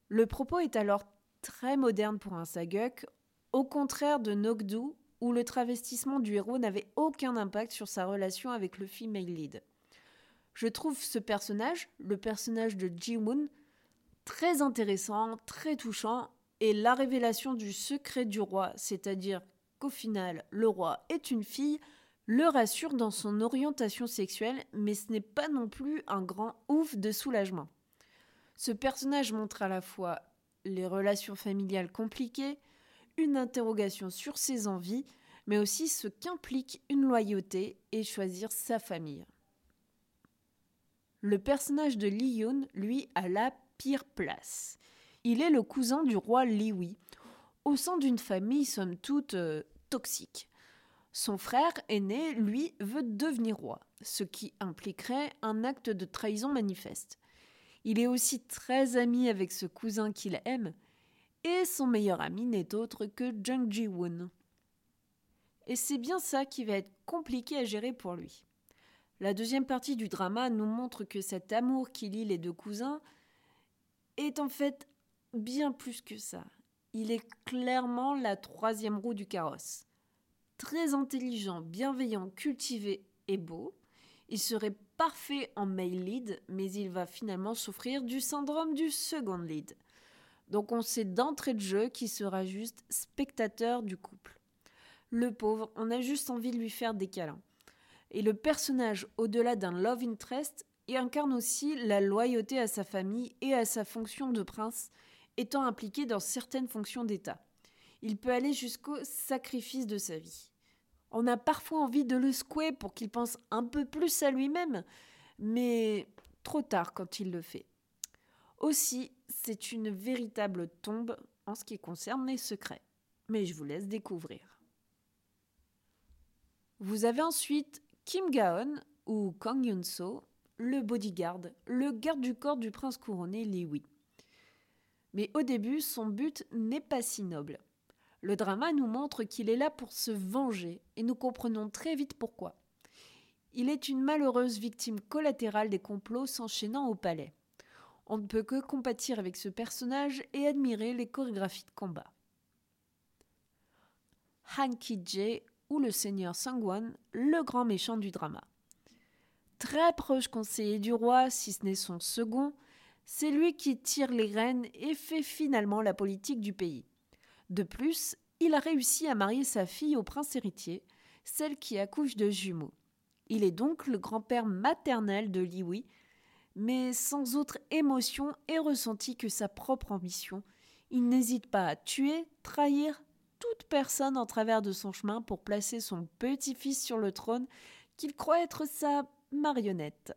Le 0.08 0.26
propos 0.26 0.60
est 0.60 0.76
alors 0.76 1.04
très 1.42 1.76
moderne 1.76 2.20
pour 2.20 2.34
un 2.34 2.46
saguk, 2.46 3.06
au 3.52 3.66
contraire 3.66 4.20
de 4.20 4.34
Nogdu, 4.34 4.94
où 5.20 5.32
le 5.32 5.44
travestissement 5.44 6.20
du 6.20 6.36
héros 6.36 6.58
n'avait 6.58 6.88
aucun 6.96 7.36
impact 7.36 7.72
sur 7.72 7.88
sa 7.88 8.06
relation 8.06 8.52
avec 8.52 8.78
le 8.78 8.86
female 8.86 9.26
lead. 9.26 9.62
Je 10.58 10.68
trouve 10.68 11.00
ce 11.00 11.20
personnage, 11.20 11.88
le 12.00 12.18
personnage 12.18 12.78
de 12.78 12.88
Ji-woon, 12.88 13.48
très 14.26 14.64
intéressant, 14.64 15.38
très 15.46 15.76
touchant, 15.76 16.32
et 16.62 16.74
la 16.74 16.96
révélation 16.96 17.54
du 17.54 17.72
secret 17.72 18.26
du 18.26 18.42
roi, 18.42 18.74
c'est-à-dire 18.76 19.44
qu'au 19.78 19.92
final 19.92 20.44
le 20.50 20.68
roi 20.68 21.06
est 21.10 21.30
une 21.30 21.44
fille, 21.44 21.80
le 22.26 22.46
rassure 22.46 22.96
dans 22.96 23.12
son 23.12 23.40
orientation 23.42 24.08
sexuelle, 24.08 24.58
mais 24.74 24.96
ce 24.96 25.12
n'est 25.12 25.22
pas 25.22 25.48
non 25.48 25.70
plus 25.70 26.02
un 26.08 26.24
grand 26.24 26.56
ouf 26.70 26.98
de 26.98 27.12
soulagement. 27.12 27.70
Ce 28.56 28.72
personnage 28.72 29.34
montre 29.34 29.62
à 29.62 29.68
la 29.68 29.82
fois 29.82 30.24
les 30.66 30.88
relations 30.88 31.36
familiales 31.36 31.92
compliquées, 31.92 32.58
une 33.18 33.38
interrogation 33.38 34.10
sur 34.10 34.40
ses 34.40 34.66
envies, 34.66 35.06
mais 35.46 35.60
aussi 35.60 35.88
ce 35.88 36.08
qu'implique 36.08 36.82
une 36.90 37.04
loyauté 37.04 37.78
et 37.92 38.02
choisir 38.02 38.52
sa 38.52 38.80
famille. 38.80 39.24
Le 41.22 41.40
personnage 41.40 41.98
de 41.98 42.08
Li 42.08 42.28
Yun, 42.28 42.68
lui, 42.76 43.10
a 43.16 43.28
la 43.28 43.52
pire 43.78 44.06
place. 44.06 44.78
Il 45.24 45.42
est 45.42 45.50
le 45.50 45.64
cousin 45.64 46.04
du 46.04 46.16
roi 46.16 46.46
Li 46.46 46.72
Wei, 46.72 46.96
au 47.66 47.76
sein 47.76 47.98
d'une 47.98 48.20
famille 48.20 48.66
somme 48.66 48.98
toute 48.98 49.34
euh, 49.34 49.64
toxique. 49.90 50.50
Son 51.12 51.40
frère 51.40 51.74
aîné, 51.90 52.34
lui, 52.36 52.76
veut 52.80 53.02
devenir 53.04 53.58
roi, 53.58 53.80
ce 54.02 54.24
qui 54.24 54.54
impliquerait 54.60 55.34
un 55.42 55.64
acte 55.64 55.90
de 55.90 56.06
trahison 56.06 56.50
manifeste. 56.50 57.20
Il 57.84 58.00
est 58.00 58.08
aussi 58.08 58.42
très 58.42 58.96
ami 58.98 59.28
avec 59.28 59.52
ce 59.52 59.66
cousin 59.66 60.12
qu'il 60.12 60.40
aime, 60.46 60.74
et 61.44 61.66
son 61.66 61.88
meilleur 61.88 62.22
ami 62.22 62.46
n'est 62.46 62.76
autre 62.76 63.08
que 63.08 63.34
Jung 63.44 63.72
Ji-woon. 63.72 64.30
Et 65.66 65.76
c'est 65.76 65.98
bien 65.98 66.20
ça 66.20 66.46
qui 66.46 66.64
va 66.64 66.74
être 66.74 66.92
compliqué 67.06 67.58
à 67.58 67.66
gérer 67.66 67.94
pour 67.94 68.14
lui. 68.14 68.47
La 69.20 69.34
deuxième 69.34 69.66
partie 69.66 69.96
du 69.96 70.10
drama 70.10 70.50
nous 70.52 70.66
montre 70.66 71.04
que 71.04 71.22
cet 71.22 71.52
amour 71.52 71.92
qui 71.92 72.10
lie 72.10 72.26
les 72.26 72.38
deux 72.38 72.54
cousins 72.54 73.02
est 74.18 74.40
en 74.40 74.48
fait 74.48 74.88
bien 75.34 75.72
plus 75.72 76.02
que 76.02 76.18
ça. 76.18 76.44
Il 76.94 77.12
est 77.12 77.28
clairement 77.44 78.16
la 78.16 78.36
troisième 78.36 78.98
roue 78.98 79.16
du 79.16 79.26
carrosse. 79.26 79.86
Très 80.60 80.94
intelligent, 80.94 81.62
bienveillant, 81.62 82.30
cultivé 82.30 83.04
et 83.28 83.38
beau, 83.38 83.76
il 84.30 84.40
serait 84.40 84.76
parfait 84.98 85.52
en 85.56 85.66
male 85.66 86.04
lead, 86.04 86.42
mais 86.48 86.72
il 86.72 86.90
va 86.90 87.06
finalement 87.06 87.54
souffrir 87.54 88.04
du 88.04 88.20
syndrome 88.20 88.74
du 88.74 88.92
second 88.92 89.38
lead. 89.38 89.76
Donc 90.50 90.72
on 90.72 90.82
sait 90.82 91.06
d'entrée 91.06 91.54
de 91.54 91.60
jeu 91.60 91.90
qu'il 91.90 92.10
sera 92.10 92.46
juste 92.46 92.84
spectateur 92.90 93.84
du 93.84 93.98
couple. 93.98 94.40
Le 95.10 95.34
pauvre, 95.34 95.72
on 95.76 95.90
a 95.92 96.02
juste 96.02 96.30
envie 96.30 96.52
de 96.52 96.58
lui 96.58 96.70
faire 96.70 96.94
des 96.94 97.08
câlins. 97.08 97.42
Et 98.12 98.22
le 98.22 98.34
personnage, 98.34 99.08
au-delà 99.18 99.56
d'un 99.56 99.72
love 99.72 100.04
interest, 100.04 100.66
incarne 100.96 101.34
aussi 101.34 101.76
la 101.76 102.00
loyauté 102.00 102.60
à 102.60 102.68
sa 102.68 102.84
famille 102.84 103.36
et 103.42 103.54
à 103.54 103.66
sa 103.66 103.84
fonction 103.84 104.32
de 104.32 104.44
prince, 104.44 104.92
étant 105.36 105.64
impliqué 105.64 106.06
dans 106.06 106.20
certaines 106.20 106.68
fonctions 106.68 107.04
d'État. 107.04 107.46
Il 108.02 108.18
peut 108.18 108.32
aller 108.32 108.54
jusqu'au 108.54 108.98
sacrifice 109.04 109.86
de 109.86 109.98
sa 109.98 110.18
vie. 110.18 110.52
On 111.12 111.28
a 111.28 111.38
parfois 111.38 111.80
envie 111.80 112.06
de 112.06 112.16
le 112.16 112.32
secouer 112.32 112.72
pour 112.72 112.94
qu'il 112.94 113.10
pense 113.10 113.38
un 113.52 113.64
peu 113.64 113.86
plus 113.86 114.24
à 114.24 114.32
lui-même, 114.32 114.84
mais 115.40 116.08
trop 116.44 116.62
tard 116.62 116.94
quand 116.94 117.20
il 117.20 117.32
le 117.32 117.42
fait. 117.42 117.66
Aussi, 118.60 119.12
c'est 119.30 119.72
une 119.72 119.90
véritable 119.90 120.70
tombe 120.82 121.18
en 121.46 121.56
ce 121.56 121.64
qui 121.64 121.80
concerne 121.80 122.28
les 122.28 122.38
secrets. 122.38 122.82
Mais 123.30 123.46
je 123.46 123.54
vous 123.54 123.64
laisse 123.64 123.88
découvrir. 123.88 124.60
Vous 126.80 127.06
avez 127.06 127.22
ensuite 127.22 127.82
Kim 128.08 128.32
Gaon 128.32 128.76
ou 129.06 129.34
Kang 129.38 129.66
Yun-so, 129.66 130.24
le 130.56 130.80
bodyguard, 130.80 131.42
le 131.66 131.92
garde 131.92 132.22
du 132.22 132.36
corps 132.36 132.56
du 132.56 132.72
prince 132.72 132.96
couronné 132.96 133.44
Li 133.44 133.66
Wei. 133.66 133.84
Mais 135.12 135.30
au 135.34 135.42
début, 135.42 135.82
son 135.82 136.06
but 136.06 136.48
n'est 136.54 136.80
pas 136.80 137.02
si 137.02 137.22
noble. 137.22 137.60
Le 138.22 138.38
drama 138.38 138.72
nous 138.72 138.88
montre 138.88 139.26
qu'il 139.26 139.50
est 139.50 139.58
là 139.58 139.70
pour 139.70 139.92
se 139.92 140.12
venger 140.12 140.82
et 140.96 141.04
nous 141.04 141.16
comprenons 141.16 141.70
très 141.70 141.96
vite 141.96 142.14
pourquoi. 142.14 142.56
Il 143.52 143.68
est 143.68 143.90
une 143.90 144.02
malheureuse 144.02 144.58
victime 144.58 145.02
collatérale 145.02 145.68
des 145.68 145.80
complots 145.80 146.28
s'enchaînant 146.28 146.88
au 146.88 146.96
palais. 146.96 147.34
On 148.06 148.20
ne 148.20 148.26
peut 148.26 148.44
que 148.44 148.62
compatir 148.62 149.20
avec 149.20 149.36
ce 149.36 149.50
personnage 149.50 150.24
et 150.32 150.48
admirer 150.48 150.94
les 150.94 151.10
chorégraphies 151.10 151.66
de 151.66 151.72
combat. 151.72 152.10
Han 154.58 154.76
Ki-jae 154.78 155.44
ou 155.70 155.80
le 155.80 155.92
seigneur 155.92 156.36
Sangwon, 156.36 156.94
le 157.12 157.44
grand 157.44 157.66
méchant 157.66 157.98
du 157.98 158.12
drama. 158.12 158.44
Très 159.60 159.94
proche 159.94 160.28
conseiller 160.28 160.80
du 160.80 160.94
roi, 160.94 161.30
si 161.30 161.54
ce 161.54 161.66
n'est 161.66 161.76
son 161.76 162.00
second, 162.00 162.54
c'est 163.06 163.32
lui 163.32 163.56
qui 163.56 163.80
tire 163.80 164.12
les 164.12 164.32
rênes 164.32 164.68
et 164.74 164.94
fait 164.94 165.24
finalement 165.24 165.82
la 165.82 165.94
politique 165.94 166.42
du 166.42 166.54
pays. 166.54 166.86
De 167.50 167.64
plus, 167.64 168.16
il 168.40 168.54
a 168.54 168.60
réussi 168.60 169.08
à 169.08 169.16
marier 169.16 169.44
sa 169.44 169.66
fille 169.66 169.96
au 169.96 170.04
prince 170.04 170.36
héritier, 170.36 170.84
celle 171.24 171.58
qui 171.58 171.80
accouche 171.80 172.16
de 172.16 172.30
jumeaux. 172.30 172.74
Il 173.28 173.44
est 173.44 173.52
donc 173.52 173.88
le 173.88 173.98
grand-père 173.98 174.46
maternel 174.46 175.32
de 175.32 175.42
Liwi, 175.42 175.86
mais 176.56 176.94
sans 176.94 177.36
autre 177.36 177.58
émotion 177.72 178.34
et 178.48 178.60
ressenti 178.60 179.16
que 179.16 179.30
sa 179.30 179.48
propre 179.48 179.92
ambition. 179.92 180.44
Il 180.92 181.08
n'hésite 181.08 181.48
pas 181.48 181.68
à 181.68 181.76
tuer, 181.76 182.28
trahir 182.44 183.02
toute 183.40 183.64
personne 183.70 184.18
en 184.18 184.26
travers 184.26 184.62
de 184.62 184.72
son 184.72 184.92
chemin 184.92 185.22
pour 185.22 185.40
placer 185.40 185.80
son 185.80 186.08
petit-fils 186.20 186.84
sur 186.84 186.98
le 186.98 187.12
trône 187.12 187.48
qu'il 187.98 188.16
croit 188.16 188.42
être 188.42 188.68
sa 188.68 189.04
marionnette. 189.32 190.14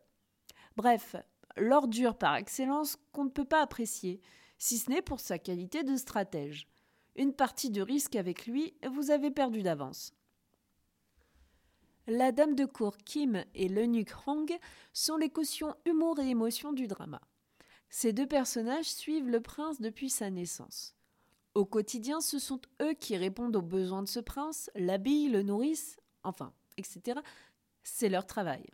Bref, 0.75 1.15
l'ordure 1.57 2.17
par 2.17 2.35
excellence 2.35 2.97
qu'on 3.11 3.25
ne 3.25 3.29
peut 3.29 3.45
pas 3.45 3.61
apprécier, 3.61 4.21
si 4.57 4.77
ce 4.77 4.89
n'est 4.89 5.01
pour 5.01 5.19
sa 5.19 5.39
qualité 5.39 5.83
de 5.83 5.95
stratège. 5.95 6.67
Une 7.15 7.33
partie 7.33 7.69
de 7.69 7.81
risque 7.81 8.15
avec 8.15 8.45
lui, 8.45 8.73
vous 8.89 9.11
avez 9.11 9.31
perdu 9.31 9.63
d'avance. 9.63 10.13
La 12.07 12.31
dame 12.31 12.55
de 12.55 12.65
cour 12.65 12.97
Kim 12.97 13.43
et 13.53 13.69
l'eunuque 13.69 14.13
Hong 14.25 14.57
sont 14.93 15.17
les 15.17 15.29
cautions 15.29 15.75
humour 15.85 16.19
et 16.19 16.29
émotion 16.29 16.73
du 16.73 16.87
drama. 16.87 17.21
Ces 17.89 18.13
deux 18.13 18.27
personnages 18.27 18.89
suivent 18.89 19.29
le 19.29 19.41
prince 19.41 19.81
depuis 19.81 20.09
sa 20.09 20.29
naissance. 20.29 20.95
Au 21.53 21.65
quotidien, 21.65 22.21
ce 22.21 22.39
sont 22.39 22.61
eux 22.81 22.93
qui 22.93 23.17
répondent 23.17 23.55
aux 23.57 23.61
besoins 23.61 24.03
de 24.03 24.07
ce 24.07 24.21
prince, 24.21 24.71
l'habillent, 24.75 25.29
le 25.29 25.43
nourrissent, 25.43 25.97
enfin, 26.23 26.53
etc. 26.77 27.19
C'est 27.83 28.09
leur 28.09 28.25
travail. 28.25 28.65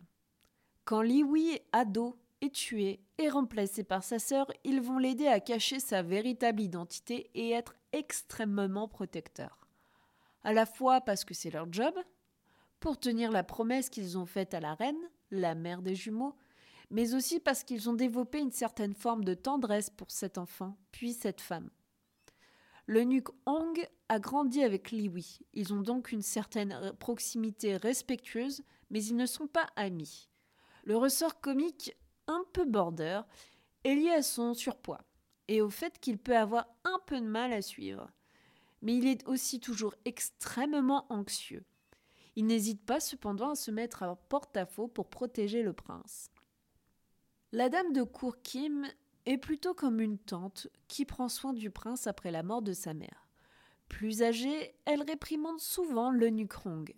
Quand 0.84 1.02
Li 1.02 1.24
Wei, 1.24 1.60
ado, 1.72 2.16
est 2.40 2.54
tué 2.54 3.00
et 3.18 3.28
remplacé 3.28 3.82
par 3.82 4.04
sa 4.04 4.20
sœur, 4.20 4.50
ils 4.62 4.80
vont 4.80 4.98
l'aider 4.98 5.26
à 5.26 5.40
cacher 5.40 5.80
sa 5.80 6.02
véritable 6.02 6.62
identité 6.62 7.30
et 7.34 7.50
être 7.50 7.74
extrêmement 7.92 8.86
protecteurs. 8.86 9.66
À 10.44 10.52
la 10.52 10.66
fois 10.66 11.00
parce 11.00 11.24
que 11.24 11.34
c'est 11.34 11.50
leur 11.50 11.70
job, 11.72 11.94
pour 12.78 12.98
tenir 12.98 13.32
la 13.32 13.42
promesse 13.42 13.90
qu'ils 13.90 14.16
ont 14.18 14.26
faite 14.26 14.54
à 14.54 14.60
la 14.60 14.74
reine, 14.74 15.10
la 15.32 15.56
mère 15.56 15.82
des 15.82 15.96
jumeaux, 15.96 16.36
mais 16.90 17.14
aussi 17.14 17.40
parce 17.40 17.64
qu'ils 17.64 17.90
ont 17.90 17.94
développé 17.94 18.38
une 18.38 18.52
certaine 18.52 18.94
forme 18.94 19.24
de 19.24 19.34
tendresse 19.34 19.90
pour 19.90 20.10
cet 20.10 20.38
enfant, 20.38 20.76
puis 20.92 21.12
cette 21.12 21.40
femme. 21.40 21.70
Le 22.88 23.04
nuque 23.04 23.28
Hong 23.44 23.86
a 24.08 24.18
grandi 24.18 24.62
avec 24.62 24.92
Li 24.92 25.10
Wei. 25.10 25.40
Ils 25.52 25.74
ont 25.74 25.82
donc 25.82 26.10
une 26.10 26.22
certaine 26.22 26.94
proximité 26.98 27.76
respectueuse, 27.76 28.62
mais 28.88 29.04
ils 29.04 29.14
ne 29.14 29.26
sont 29.26 29.46
pas 29.46 29.68
amis. 29.76 30.30
Le 30.84 30.96
ressort 30.96 31.38
comique 31.42 31.94
un 32.28 32.42
peu 32.54 32.64
border 32.64 33.20
est 33.84 33.94
lié 33.94 34.08
à 34.08 34.22
son 34.22 34.54
surpoids 34.54 35.04
et 35.48 35.60
au 35.60 35.68
fait 35.68 36.00
qu'il 36.00 36.16
peut 36.16 36.34
avoir 36.34 36.66
un 36.84 36.98
peu 37.04 37.20
de 37.20 37.26
mal 37.26 37.52
à 37.52 37.60
suivre. 37.60 38.10
Mais 38.80 38.96
il 38.96 39.06
est 39.06 39.28
aussi 39.28 39.60
toujours 39.60 39.94
extrêmement 40.06 41.04
anxieux. 41.12 41.66
Il 42.36 42.46
n'hésite 42.46 42.86
pas 42.86 43.00
cependant 43.00 43.50
à 43.50 43.54
se 43.54 43.70
mettre 43.70 44.02
à 44.02 44.16
porte-à-faux 44.16 44.88
pour 44.88 45.10
protéger 45.10 45.62
le 45.62 45.74
prince. 45.74 46.30
La 47.52 47.68
dame 47.68 47.92
de 47.92 48.02
cour 48.02 48.40
Kim 48.40 48.86
est 49.26 49.38
plutôt 49.38 49.74
comme 49.74 50.00
une 50.00 50.18
tante 50.18 50.68
qui 50.86 51.04
prend 51.04 51.28
soin 51.28 51.52
du 51.52 51.70
prince 51.70 52.06
après 52.06 52.30
la 52.30 52.42
mort 52.42 52.62
de 52.62 52.72
sa 52.72 52.94
mère. 52.94 53.28
Plus 53.88 54.22
âgée, 54.22 54.74
elle 54.84 55.02
réprimande 55.02 55.60
souvent 55.60 56.10
le 56.10 56.28
Hong. 56.64 56.94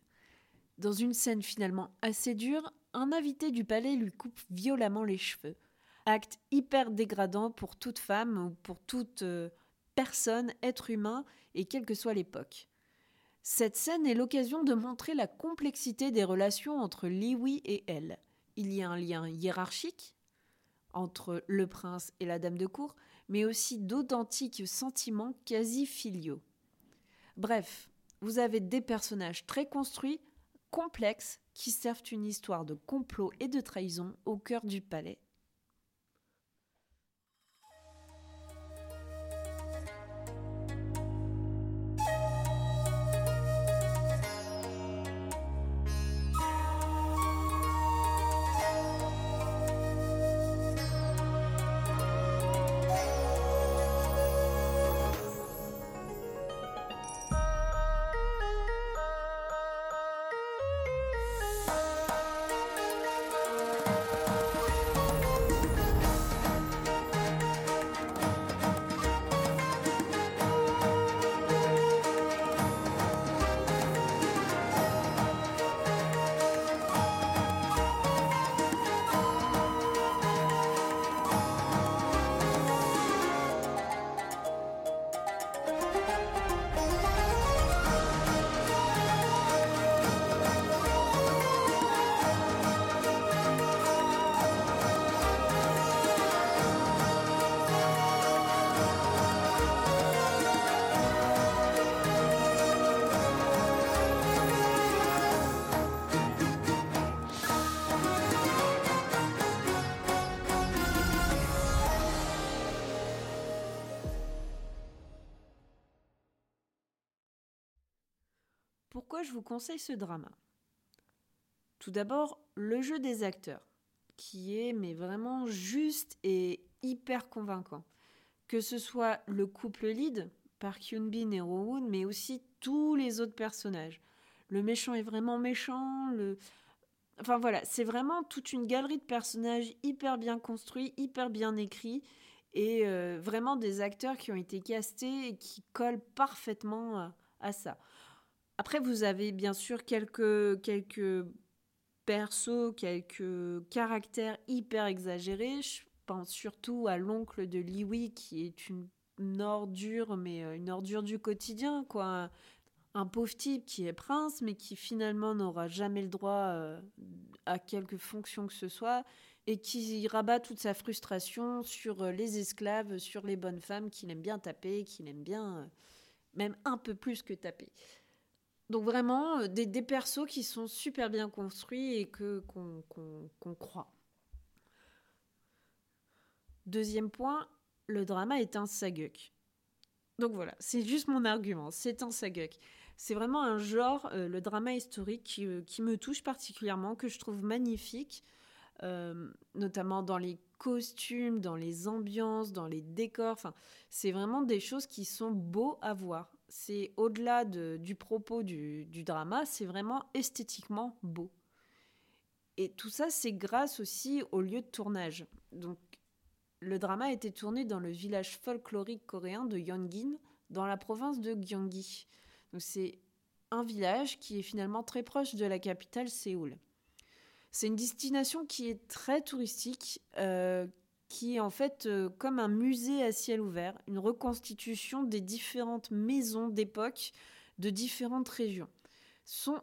Dans 0.79 0.93
une 0.93 1.15
scène 1.15 1.43
finalement 1.43 1.91
assez 2.03 2.35
dure, 2.35 2.73
un 2.93 3.13
invité 3.13 3.51
du 3.51 3.65
palais 3.65 3.97
lui 3.97 4.11
coupe 4.11 4.41
violemment 4.51 5.05
les 5.05 5.19
cheveux. 5.19 5.57
Acte 6.07 6.39
hyper 6.51 6.91
dégradant 6.91 7.51
pour 7.51 7.77
toute 7.77 7.99
femme 7.99 8.47
ou 8.47 8.51
pour 8.63 8.81
toute 8.81 9.23
euh, 9.23 9.51
personne, 9.95 10.53
être 10.63 10.91
humain, 10.91 11.25
et 11.55 11.67
quelle 11.67 11.85
que 11.85 11.95
soit 11.95 12.15
l'époque. 12.15 12.69
Cette 13.43 13.77
scène 13.77 14.07
est 14.07 14.15
l'occasion 14.15 14.65
de 14.65 14.75
montrer 14.75 15.15
la 15.15 15.27
complexité 15.27 16.11
des 16.11 16.25
relations 16.25 16.79
entre 16.79 17.09
Liwi 17.09 17.61
et 17.65 17.85
elle. 17.87 18.19
Il 18.57 18.73
y 18.73 18.83
a 18.83 18.91
un 18.91 18.99
lien 18.99 19.29
hiérarchique 19.29 20.15
entre 20.93 21.45
le 21.47 21.67
prince 21.67 22.13
et 22.21 22.27
la 22.27 22.39
dame 22.39 22.59
de 22.59 22.67
cour, 22.67 22.97
mais 23.29 23.45
aussi 23.45 23.79
d'authentiques 23.79 24.67
sentiments 24.67 25.35
quasi 25.45 25.87
filiaux. 25.87 26.43
Bref, 27.37 27.89
vous 28.21 28.39
avez 28.39 28.61
des 28.61 28.81
personnages 28.81 29.47
très 29.47 29.69
construits, 29.69 30.21
complexes, 30.71 31.41
qui 31.55 31.71
servent 31.71 32.03
une 32.13 32.27
histoire 32.27 32.65
de 32.65 32.75
complot 32.75 33.33
et 33.41 33.49
de 33.49 33.61
trahison 33.61 34.15
au 34.25 34.37
cœur 34.37 34.65
du 34.65 34.81
palais. 34.81 35.19
Vous 119.41 119.45
conseille 119.45 119.79
ce 119.79 119.95
drama 119.95 120.31
Tout 121.79 121.91
d'abord, 121.91 122.39
le 122.57 122.83
jeu 122.83 122.99
des 122.99 123.23
acteurs, 123.23 123.63
qui 124.19 124.59
est 124.59 124.75
mais 124.75 124.93
vraiment 124.93 125.47
juste 125.47 126.19
et 126.23 126.61
hyper 126.83 127.31
convaincant. 127.31 127.83
Que 128.49 128.61
ce 128.61 128.77
soit 128.77 129.21
le 129.27 129.47
couple 129.47 129.87
lead, 129.87 130.31
Park 130.59 130.93
Hyun-bin 130.93 131.31
et 131.31 131.41
Rowoon, 131.41 131.81
mais 131.89 132.05
aussi 132.05 132.43
tous 132.61 132.97
les 132.97 133.23
autres 133.23 133.35
personnages. 133.35 134.03
Le 134.51 134.63
méchant 134.63 134.93
est 134.93 135.03
vraiment 135.03 135.39
méchant, 135.39 136.11
le... 136.11 136.37
Enfin 137.19 137.39
voilà, 137.39 137.65
c'est 137.65 137.85
vraiment 137.85 138.23
toute 138.23 138.53
une 138.53 138.67
galerie 138.67 138.99
de 138.99 139.03
personnages 139.03 139.73
hyper 139.83 140.19
bien 140.19 140.39
construits, 140.39 140.93
hyper 140.99 141.31
bien 141.31 141.57
écrits, 141.57 142.03
et 142.53 142.83
euh, 142.85 143.19
vraiment 143.23 143.57
des 143.57 143.81
acteurs 143.81 144.19
qui 144.19 144.33
ont 144.33 144.37
été 144.37 144.61
castés 144.61 145.29
et 145.29 145.37
qui 145.39 145.63
collent 145.73 146.05
parfaitement 146.15 147.11
à 147.41 147.53
ça. 147.53 147.79
Après, 148.61 148.79
vous 148.79 149.05
avez 149.05 149.33
bien 149.33 149.55
sûr 149.55 149.87
quelques, 149.87 150.61
quelques 150.61 151.27
persos, 152.05 152.75
quelques 152.77 153.67
caractères 153.71 154.37
hyper 154.49 154.85
exagérés. 154.85 155.63
Je 155.63 155.81
pense 156.05 156.29
surtout 156.29 156.87
à 156.87 156.99
l'oncle 156.99 157.49
de 157.49 157.59
Liwi 157.59 158.13
qui 158.13 158.45
est 158.45 158.69
une, 158.69 159.41
ordure, 159.41 160.19
mais 160.19 160.45
euh, 160.45 160.57
une 160.57 160.69
ordure 160.69 161.03
du 161.03 161.19
quotidien, 161.19 161.87
quoi. 161.89 162.31
Un, 162.93 163.07
pauvre 163.07 163.35
type 163.35 163.65
qui 163.65 163.87
est 163.87 163.95
prince, 163.95 164.43
mais 164.43 164.55
qui 164.55 164.77
finalement 164.77 165.35
n'aura 165.35 165.67
jamais 165.67 166.03
le 166.03 166.09
droit 166.09 166.51
euh, 166.53 166.79
à 167.47 167.59
quelque 167.59 167.97
fonction 167.97 168.47
que 168.47 168.53
ce 168.53 168.69
soit, 168.69 169.05
et 169.47 169.59
qui 169.59 170.07
rabat 170.07 170.39
toute 170.39 170.59
sa 170.59 170.75
frustration 170.75 171.63
sur 171.63 172.03
euh, 172.03 172.13
les 172.13 172.39
esclaves, 172.39 172.99
sur 172.99 173.25
les 173.25 173.37
bonnes 173.37 173.63
femmes 173.63 173.89
qu'il 173.89 174.11
aime 174.11 174.21
bien 174.21 174.39
taper, 174.39 174.85
qu'il 174.85 175.09
aime 175.09 175.23
bien, 175.23 175.71
même 176.35 176.57
un 176.67 176.77
peu 176.77 176.95
plus 176.95 177.23
que 177.23 177.33
taper. 177.33 177.73
Donc 178.71 178.85
vraiment, 178.85 179.41
euh, 179.41 179.49
des, 179.49 179.83
persos 179.83 180.27
qui 180.27 180.45
sont 180.45 180.69
super 180.69 181.11
bien 181.11 181.29
construits 181.29 181.97
et 181.97 182.07
que 182.07 182.39
qu'on 182.47 183.55
croit. 183.57 183.93
Deuxième 186.67 187.11
point, 187.11 187.49
le 187.89 188.05
drama 188.05 188.41
est 188.41 188.55
un 188.55 188.67
saguk. 188.67 189.33
Donc 190.21 190.35
voilà, 190.35 190.55
c'est 190.61 190.83
juste 190.83 191.09
mon 191.09 191.25
argument, 191.25 191.73
c'est 191.73 192.05
un 192.05 192.13
saguk. 192.13 192.61
C'est 192.97 193.15
vraiment 193.15 193.43
un 193.43 193.59
genre, 193.59 194.09
euh, 194.13 194.29
le 194.29 194.41
drama 194.41 194.75
historique, 194.75 195.25
qui, 195.25 195.47
euh, 195.47 195.63
qui, 195.63 195.83
me 195.83 195.97
touche 195.97 196.23
particulièrement, 196.23 196.95
que 196.95 197.09
je 197.09 197.19
trouve 197.19 197.43
magnifique, 197.43 198.25
notamment 199.55 200.03
dans 200.03 200.17
les 200.17 200.39
costumes, 200.59 201.41
dans 201.41 201.57
les 201.57 201.87
ambiances, 201.87 202.53
dans 202.53 202.67
les 202.67 202.81
décors. 202.81 203.37
C'est 203.91 204.11
vraiment 204.11 204.41
des 204.41 204.61
choses 204.61 204.87
qui 204.87 205.05
sont 205.05 205.33
beaux 205.33 205.79
à 205.83 205.93
voir 205.93 206.33
c'est 206.51 206.93
au-delà 206.97 207.45
du 207.45 207.95
propos 207.95 208.43
du, 208.43 208.87
drama, 209.05 209.47
c'est 209.47 209.65
vraiment 209.65 210.05
esthétiquement 210.15 210.99
beau. 211.03 211.31
Et 212.57 212.71
tout 212.73 212.91
ça, 212.91 213.09
c'est 213.09 213.33
grâce 213.33 213.81
aussi 213.81 214.23
au 214.33 214.41
lieu 214.41 214.61
de 214.61 214.67
tournage. 214.67 215.25
Donc, 215.53 215.79
le 216.59 216.79
drama 216.79 217.07
a 217.07 217.13
été 217.13 217.31
tourné 217.31 217.65
dans 217.65 217.81
le 217.81 217.91
village 217.91 218.37
folklorique 218.37 219.07
coréen 219.07 219.47
de 219.47 219.57
Yongin, 219.57 220.19
dans 220.51 220.67
la 220.67 220.77
province 220.77 221.21
de 221.21 221.33
Gyeonggi. 221.33 222.07
C'est 222.59 222.99
un 223.53 223.63
village 223.63 224.19
qui 224.19 224.41
est 224.41 224.43
finalement 224.43 224.83
très 224.83 225.05
proche 225.05 225.37
de 225.37 225.47
la 225.47 225.59
capitale 225.59 226.09
Séoul. 226.09 226.59
C'est 227.53 227.69
une 227.69 227.77
destination 227.77 228.45
qui 228.45 228.69
est 228.69 228.87
très 228.89 229.23
touristique, 229.23 230.03
euh, 230.19 230.67
qui 231.11 231.37
est 231.37 231.41
en 231.41 231.51
fait 231.51 231.85
euh, 231.87 232.09
comme 232.09 232.39
un 232.39 232.49
musée 232.49 233.03
à 233.03 233.13
ciel 233.13 233.41
ouvert, 233.43 233.77
une 233.89 233.99
reconstitution 233.99 235.03
des 235.03 235.21
différentes 235.21 235.91
maisons 235.91 236.49
d'époque 236.49 237.13
de 237.59 237.69
différentes 237.69 238.29
régions. 238.29 238.69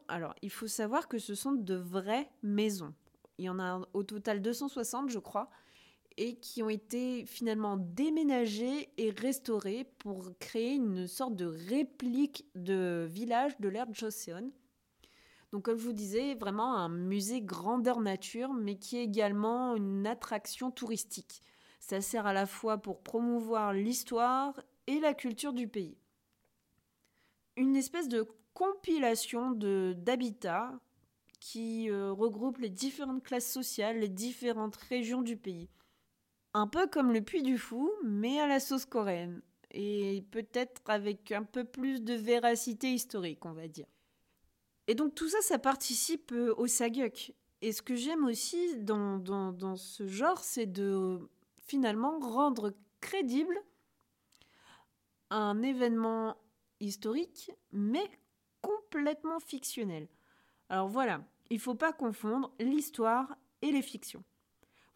Alors, 0.08 0.36
il 0.42 0.52
faut 0.52 0.68
savoir 0.68 1.08
que 1.08 1.18
ce 1.18 1.36
sont 1.36 1.54
de 1.54 1.74
vraies 1.74 2.30
maisons. 2.44 2.94
Il 3.38 3.46
y 3.46 3.50
en 3.50 3.60
a 3.60 3.82
au 3.94 4.04
total 4.04 4.42
260, 4.42 5.10
je 5.10 5.20
crois, 5.20 5.50
et 6.18 6.36
qui 6.36 6.64
ont 6.64 6.70
été 6.70 7.26
finalement 7.26 7.78
déménagées 7.78 8.90
et 8.98 9.12
restaurées 9.12 9.86
pour 10.00 10.32
créer 10.40 10.76
une 10.76 11.08
sorte 11.08 11.36
de 11.36 11.46
réplique 11.46 12.46
de 12.56 13.08
village 13.10 13.58
de 13.60 13.70
l'ère 13.70 13.92
Joseon. 13.94 14.52
Donc, 15.54 15.64
comme 15.64 15.78
je 15.78 15.86
vous 15.86 15.94
disais, 15.94 16.36
vraiment 16.36 16.76
un 16.76 16.90
musée 16.90 17.42
grandeur 17.42 18.02
nature, 18.02 18.54
mais 18.54 18.78
qui 18.78 18.98
est 18.98 19.04
également 19.04 19.76
une 19.76 20.06
attraction 20.06 20.72
touristique. 20.72 21.42
Ça 21.80 22.02
sert 22.02 22.26
à 22.26 22.34
la 22.34 22.46
fois 22.46 22.78
pour 22.78 23.02
promouvoir 23.02 23.72
l'histoire 23.72 24.60
et 24.88 25.00
la 25.00 25.14
culture 25.14 25.54
du 25.54 25.68
pays. 25.68 25.98
Une 27.56 27.76
espèce 27.76 28.10
de 28.10 28.26
compilation 28.54 29.52
d'habitats 29.52 30.80
qui 31.40 31.90
euh, 31.90 32.12
regroupe 32.12 32.58
les 32.58 32.70
différentes 32.70 33.24
classes 33.24 33.52
sociales, 33.52 34.00
les 34.00 34.10
différentes 34.10 34.76
régions 34.76 35.22
du 35.22 35.38
pays. 35.38 35.70
Un 36.54 36.68
peu 36.68 36.88
comme 36.88 37.14
le 37.14 37.22
Puy 37.22 37.44
du 37.44 37.58
Fou, 37.58 37.92
mais 38.04 38.40
à 38.40 38.48
la 38.48 38.60
sauce 38.60 38.86
coréenne. 38.86 39.42
Et 39.72 40.26
peut-être 40.32 40.82
avec 40.88 41.32
un 41.32 41.44
peu 41.44 41.64
plus 41.64 42.04
de 42.04 42.14
véracité 42.14 42.92
historique, 42.92 43.46
on 43.46 43.54
va 43.54 43.68
dire. 43.68 43.88
Et 44.88 44.96
donc 44.96 45.16
tout 45.16 45.28
ça, 45.28 45.42
ça 45.42 45.60
participe 45.60 46.32
euh, 46.32 46.54
au 46.58 46.68
saguk. 46.68 47.34
Et 47.62 47.72
ce 47.72 47.82
que 47.82 47.96
j'aime 47.96 48.26
aussi 48.26 48.78
dans, 48.78 49.18
dans, 49.18 49.76
ce 49.76 50.08
genre, 50.08 50.40
c'est 50.44 50.68
de 50.68 51.30
finalement 51.66 52.20
rendre 52.20 52.74
crédible 53.02 53.58
un 55.30 55.62
événement 55.62 56.38
historique, 56.80 57.52
mais 57.72 58.10
complètement 58.62 59.40
fictionnel. 59.40 60.08
Alors 60.70 60.88
voilà, 60.88 61.22
il 61.50 61.58
ne 61.58 61.62
faut 61.62 61.76
pas 61.76 61.94
confondre 61.94 62.54
l'histoire 62.60 63.36
et 63.62 63.72
les 63.72 63.82
fictions. 63.82 64.24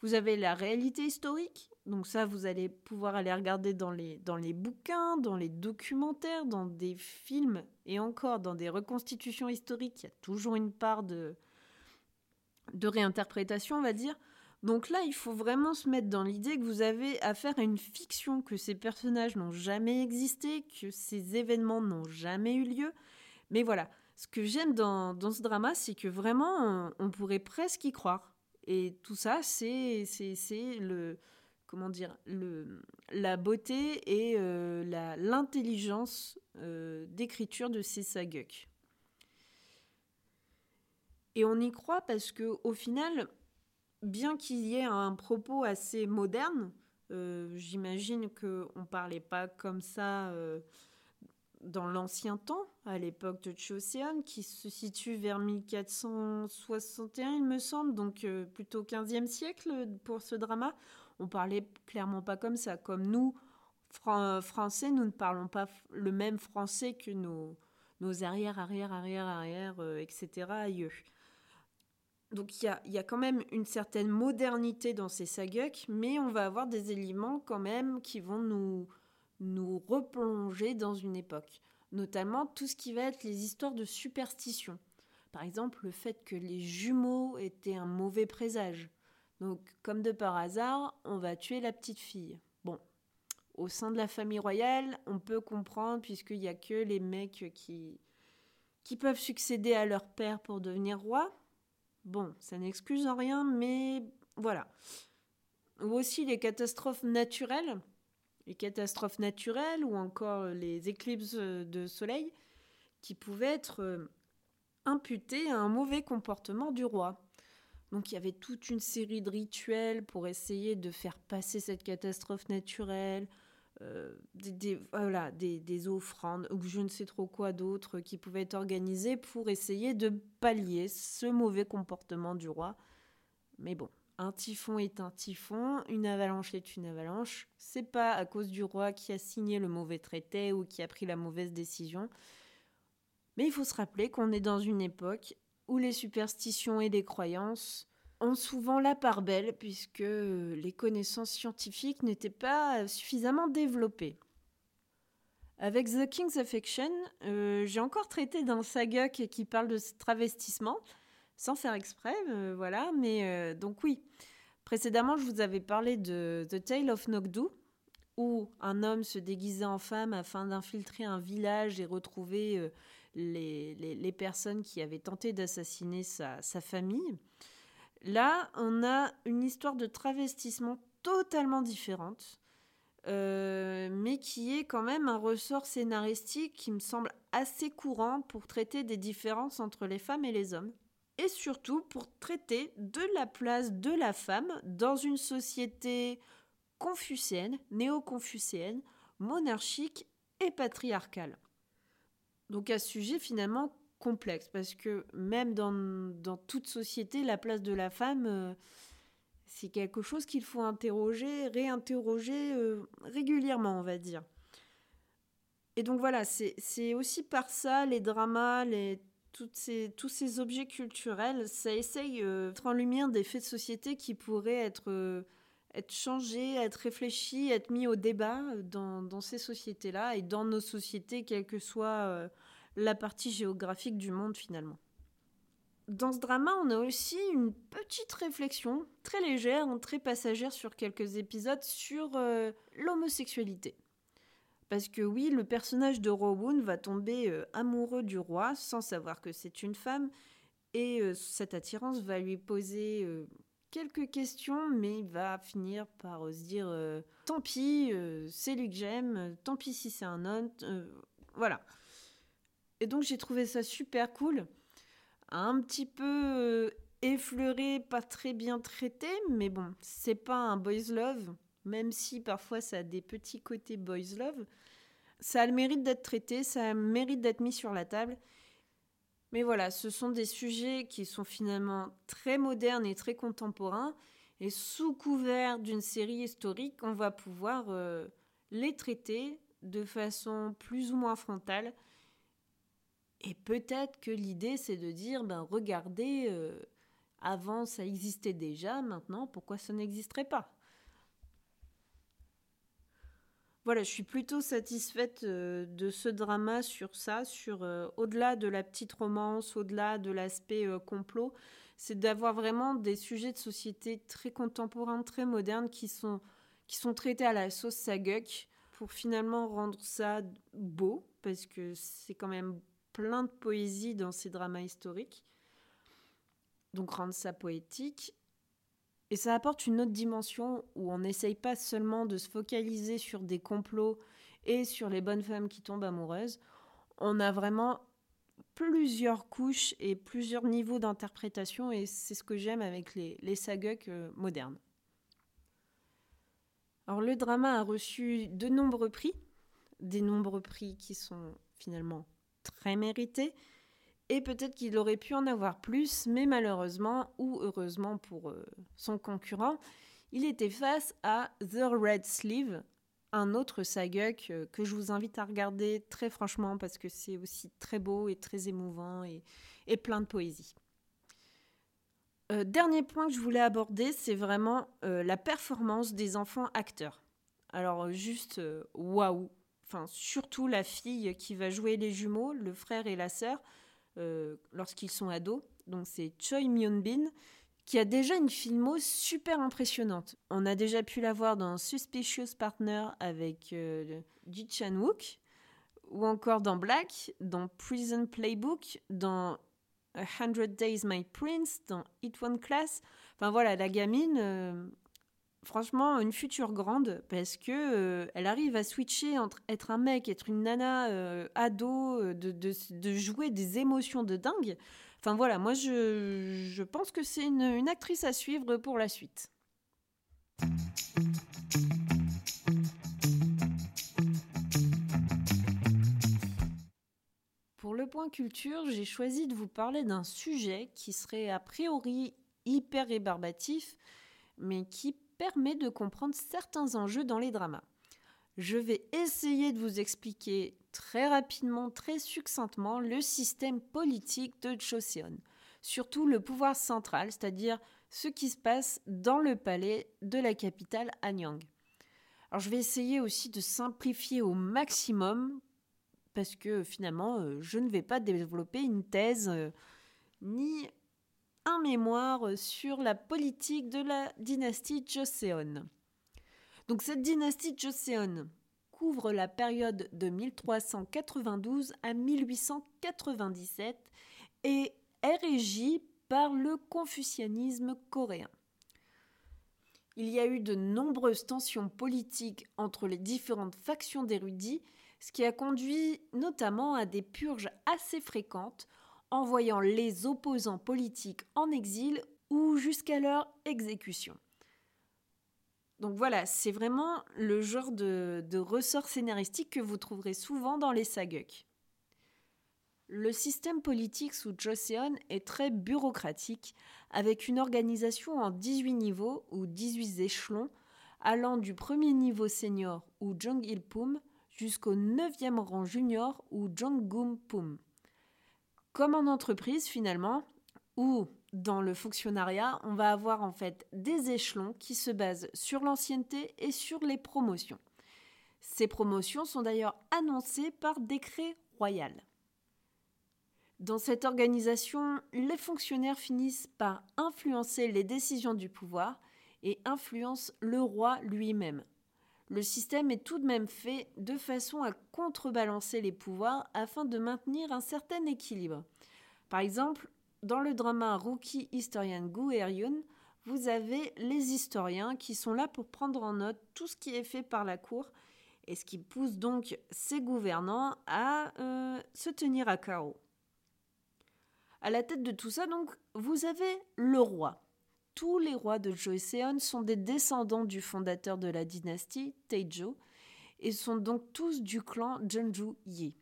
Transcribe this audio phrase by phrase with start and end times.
[0.01, 4.37] Vous avez la réalité historique, donc ça, vous allez pouvoir aller regarder dans les, dans
[4.37, 10.03] les bouquins, dans les documentaires, dans des films et encore dans des reconstitutions historiques.
[10.03, 11.35] Il y a toujours une part de,
[12.73, 14.15] de réinterprétation, on va dire.
[14.63, 17.79] Donc là, il faut vraiment se mettre dans l'idée que vous avez affaire à une
[17.79, 22.93] fiction, que ces personnages n'ont jamais existé, que ces événements n'ont jamais eu lieu.
[23.49, 27.91] Mais voilà, ce que j'aime dans, ce drama, c'est que vraiment, on, pourrait presque y
[27.91, 28.35] croire.
[28.67, 30.05] Et tout ça, c'est
[30.79, 31.17] le
[31.71, 32.15] comment dire
[33.11, 34.83] la beauté et euh,
[35.17, 38.67] l'intelligence euh, d'écriture de ces Saguk.
[41.35, 43.29] Et on y croit parce que au final,
[44.03, 46.71] bien qu'il y ait un propos assez moderne,
[47.11, 50.33] euh, j'imagine qu'on ne parlait pas comme ça
[51.63, 57.93] dans l'ancien temps, à l'époque de Choséon, qui se situe vers 1461, il me semble,
[57.93, 60.75] donc euh, plutôt 15e siècle pour ce drama.
[61.19, 62.77] On parlait clairement pas comme ça.
[62.77, 63.35] Comme nous,
[63.89, 67.57] Français, nous ne parlons pas le même français que nos,
[67.99, 70.47] nos arrière, arrière, arrière, arrière, etc.
[70.49, 70.91] aïeux.
[72.31, 76.45] Donc il y a, quand même une certaine modernité dans ces saguks, mais on va
[76.45, 78.87] avoir des éléments quand même qui vont nous,
[79.41, 81.61] nous replonger dans une époque.
[81.91, 84.79] Notamment tout ce qui va être les histoires de superstition.
[85.31, 88.89] Par exemple, le fait que les jumeaux étaient un mauvais présage.
[89.39, 92.39] Donc, comme de par hasard, on va tuer la petite fille.
[92.63, 92.79] Bon,
[93.55, 97.51] au sein de la famille royale, on peut comprendre, puisqu'il n'y a que les mecs
[97.53, 97.99] qui,
[98.83, 101.35] qui peuvent succéder à leur père pour devenir roi.
[102.05, 104.03] Bon, ça n'excuse en rien, mais
[104.35, 104.67] voilà.
[105.81, 107.81] Ou aussi les catastrophes naturelles,
[108.47, 112.33] les catastrophes naturelles ou encore les éclipses de soleil
[113.01, 114.11] qui pouvaient être euh,
[114.85, 117.21] imputées à un mauvais comportement du roi.
[117.91, 121.83] Donc il y avait toute une série de rituels pour essayer de faire passer cette
[121.83, 123.27] catastrophe naturelle,
[123.81, 128.41] euh, des, voilà, des, des, offrandes ou je ne sais trop quoi d'autre qui pouvaient
[128.41, 132.77] être organisées pour essayer de pallier ce mauvais comportement du roi.
[133.57, 137.47] Mais bon, un typhon est un typhon, une avalanche est une avalanche.
[137.57, 140.87] C'est pas à cause du roi qui a signé le mauvais traité ou qui a
[140.87, 142.09] pris la mauvaise décision.
[143.37, 145.35] Mais il faut se rappeler qu'on est dans une époque
[145.67, 147.87] où les superstitions et les croyances
[148.19, 154.19] ont souvent la part belle puisque les connaissances scientifiques n'étaient pas suffisamment développées.
[155.57, 156.91] Avec The King's Affection,
[157.23, 160.79] euh, j'ai encore traité d'un saga qui parle de travestissement,
[161.41, 163.99] sans faire exprès, euh, voilà, mais euh, donc oui.
[164.63, 167.47] Précédemment, je vous avais parlé de The Tale of Nogdu,
[168.15, 172.71] où un homme se déguisait en femme afin d'infiltrer un village et retrouver
[173.15, 177.17] les, les, personnes qui avaient tenté d'assassiner sa, famille.
[178.03, 182.39] Là, on a une histoire de travestissement totalement différente,
[183.07, 188.45] euh, mais qui est quand même un ressort scénaristique qui me semble assez courant pour
[188.45, 190.71] traiter des différences entre les femmes et les hommes,
[191.21, 196.19] et surtout pour traiter de la place de la femme dans une société
[196.79, 198.81] confucéenne, néo-confucéenne,
[199.19, 200.07] monarchique
[200.39, 201.37] et patriarcale.
[202.49, 207.73] Donc ce sujet finalement complexe parce que même dans, dans toute société, la place de
[207.73, 208.53] la femme, euh,
[209.45, 214.23] c'est quelque chose qu'il faut interroger, réinterroger euh, régulièrement, on va dire.
[215.75, 218.99] Et donc voilà, c'est aussi par ça, les dramas, les,
[219.31, 223.95] tous ces objets culturels, ça essaye euh, de mettre en lumière des faits de société
[223.95, 225.23] qui pourraient être,
[225.73, 230.61] être changés, être réfléchis, être mis au débat dans, dans ces sociétés-là et dans nos
[230.61, 232.29] sociétés, quelle que soit
[232.75, 234.77] la partie géographique du monde finalement.
[235.87, 241.17] Dans ce drama, on a aussi une petite réflexion, très légère, très passagère sur quelques
[241.17, 243.75] épisodes, sur euh, l'homosexualité.
[244.71, 249.19] Parce que oui, le personnage de Rowoon va tomber euh, amoureux du roi sans savoir
[249.19, 250.09] que c'est une femme,
[250.73, 253.05] et euh, cette attirance va lui poser
[253.69, 256.73] quelques questions, mais il va finir par se dire
[257.25, 257.91] tant pis,
[258.29, 260.49] c'est lui que j'aime, tant pis si c'est un homme,
[261.35, 261.61] voilà.
[262.81, 264.47] Et donc j'ai trouvé ça super cool.
[265.29, 266.69] Un petit peu euh,
[267.01, 272.59] effleuré, pas très bien traité, mais bon, c'est pas un boys love, même si parfois
[272.59, 274.45] ça a des petits côtés boys love.
[275.21, 278.17] Ça a le mérite d'être traité, ça a le mérite d'être mis sur la table.
[279.31, 283.95] Mais voilà, ce sont des sujets qui sont finalement très modernes et très contemporains.
[284.39, 288.07] Et sous couvert d'une série historique, on va pouvoir euh,
[288.51, 291.73] les traiter de façon plus ou moins frontale
[293.21, 296.59] et peut-être que l'idée, c'est de dire, ben regardez, euh,
[297.21, 300.53] Avant, ça existait déjà, maintenant, pourquoi ça n'existerait pas?
[303.63, 308.47] Voilà, je suis plutôt satisfaite euh, de ce drama sur ça, sur euh, au-delà de
[308.47, 311.31] la petite romance, au-delà de l'aspect euh, complot,
[311.77, 316.21] c'est d'avoir vraiment des sujets de société très contemporains, très modernes, qui sont,
[316.65, 320.21] qui sont traités à la sauce Saguk, pour finalement rendre ça
[320.53, 322.59] beau, parce que c'est quand même
[322.93, 325.23] plein de poésie dans ces dramas historiques.
[326.73, 328.15] Donc rendre ça poétique.
[329.11, 333.19] Et ça apporte une autre dimension où on n'essaye pas seulement de se focaliser sur
[333.19, 333.99] des complots
[334.45, 336.39] et sur les bonnes femmes qui tombent amoureuses.
[336.97, 337.81] On a vraiment
[338.55, 343.35] plusieurs couches et plusieurs niveaux d'interprétation et c'est ce que j'aime avec les, les
[344.15, 344.57] modernes.
[346.87, 349.13] Alors le drama a reçu de nombreux prix,
[349.81, 352.07] des nombreux prix qui sont finalement
[352.43, 353.33] très mérités,
[354.11, 358.45] et peut-être qu'il aurait pu en avoir plus, mais malheureusement, ou heureusement pour euh,
[358.75, 359.57] son concurrent,
[360.11, 362.61] il était face à The Red Sleeve,
[363.13, 367.15] un autre saguk euh, que je vous invite à regarder très franchement parce que c'est
[367.15, 369.23] aussi très beau et très émouvant et,
[369.77, 370.55] plein de poésie.
[372.33, 377.01] Euh, dernier point que je voulais aborder, c'est vraiment la performance des enfants acteurs.
[377.53, 378.41] Alors juste
[378.73, 379.29] waouh,
[379.65, 383.41] enfin surtout la fille qui va jouer les jumeaux, le frère et la sœur.
[383.97, 385.41] Euh, lorsqu'ils sont ados.
[385.67, 387.11] Donc c'est Choi Myun-bin
[387.65, 390.15] qui a déjà une filmo super impressionnante.
[390.29, 395.19] On a déjà pu la voir dans Suspicious Partner avec euh, Ji Chan-wook
[395.89, 399.37] ou encore dans Black, dans Prison Playbook, dans
[399.93, 402.81] A Hundred Days My Prince, dans It One Class.
[403.17, 404.67] Enfin voilà, la gamine, euh,
[405.43, 410.07] franchement une future grande parce que euh, elle arrive à switcher entre être un mec,
[410.07, 414.57] être une nana euh, ado, euh, de, jouer des émotions de dingue.
[414.99, 418.87] Enfin voilà, moi je, je pense que c'est une, une actrice à suivre pour la
[418.87, 419.31] suite.
[427.57, 432.13] Pour le point culture, j'ai choisi de vous parler d'un sujet qui serait a priori
[432.45, 433.75] hyper rébarbatif,
[434.37, 437.61] mais qui permet de comprendre certains enjeux dans les dramas.
[438.39, 445.19] Je vais essayer de vous expliquer très rapidement, très succinctement le système politique de Joseon,
[445.61, 447.59] surtout le pouvoir central, c'est-à-dire
[447.91, 451.39] ce qui se passe dans le palais de la capitale Anyang.
[452.31, 455.39] Alors je vais essayer aussi de simplifier au maximum
[456.15, 459.51] parce que finalement euh, je ne vais pas développer une thèse euh,
[460.23, 460.67] ni
[461.45, 465.67] un mémoire sur la politique de la dynastie Joseon.
[466.67, 468.29] Donc cette dynastie Joseon
[468.71, 473.77] couvre la période de 1392 à 1897
[474.43, 478.29] et est régie par le confucianisme coréen.
[479.97, 484.63] Il y a eu de nombreuses tensions politiques entre les différentes factions d'érudits,
[484.99, 488.67] ce qui a conduit notamment à des purges assez fréquentes
[489.11, 494.15] envoyant les opposants politiques en exil ou jusqu'à leur exécution.
[495.79, 500.83] Donc voilà, c'est vraiment le genre de, ressort scénaristique que vous trouverez souvent dans les
[500.83, 501.47] saguks.
[502.87, 506.55] Le système politique sous Joseon est très bureaucratique,
[506.91, 510.49] avec une organisation en 18 niveaux ou 18 échelons,
[510.99, 516.87] allant du premier niveau senior ou Jong Il Pum jusqu'au 9e rang junior ou Jong
[516.87, 517.57] Gum Pum
[518.73, 520.23] comme en entreprise finalement,
[520.77, 525.63] où dans le fonctionnariat, on va avoir en fait des échelons qui se basent sur
[525.63, 527.59] l'ancienneté et sur les promotions.
[528.41, 532.03] Ces promotions sont d'ailleurs annoncées par décret royal.
[533.59, 538.99] Dans cette organisation, les fonctionnaires finissent par influencer les décisions du pouvoir
[539.43, 541.63] et influencent le roi lui-même
[542.31, 546.97] le système est tout de même fait de façon à contrebalancer les pouvoirs afin de
[546.97, 548.63] maintenir un certain équilibre.
[549.27, 549.89] Par exemple,
[550.23, 552.83] dans le drama Rookie Historian Gu Eryun,
[553.25, 557.03] vous avez les historiens qui sont là pour prendre en note tout ce qui est
[557.03, 557.91] fait par la cour
[558.47, 562.95] et ce qui pousse donc ces gouvernants à euh, se tenir à carreau.
[564.61, 567.41] À la tête de tout ça, donc, vous avez le roi,
[567.95, 572.77] tous les rois de Joseon sont des descendants du fondateur de la dynastie, Taejo,
[573.39, 575.95] et sont donc tous du clan Jeonju Yi.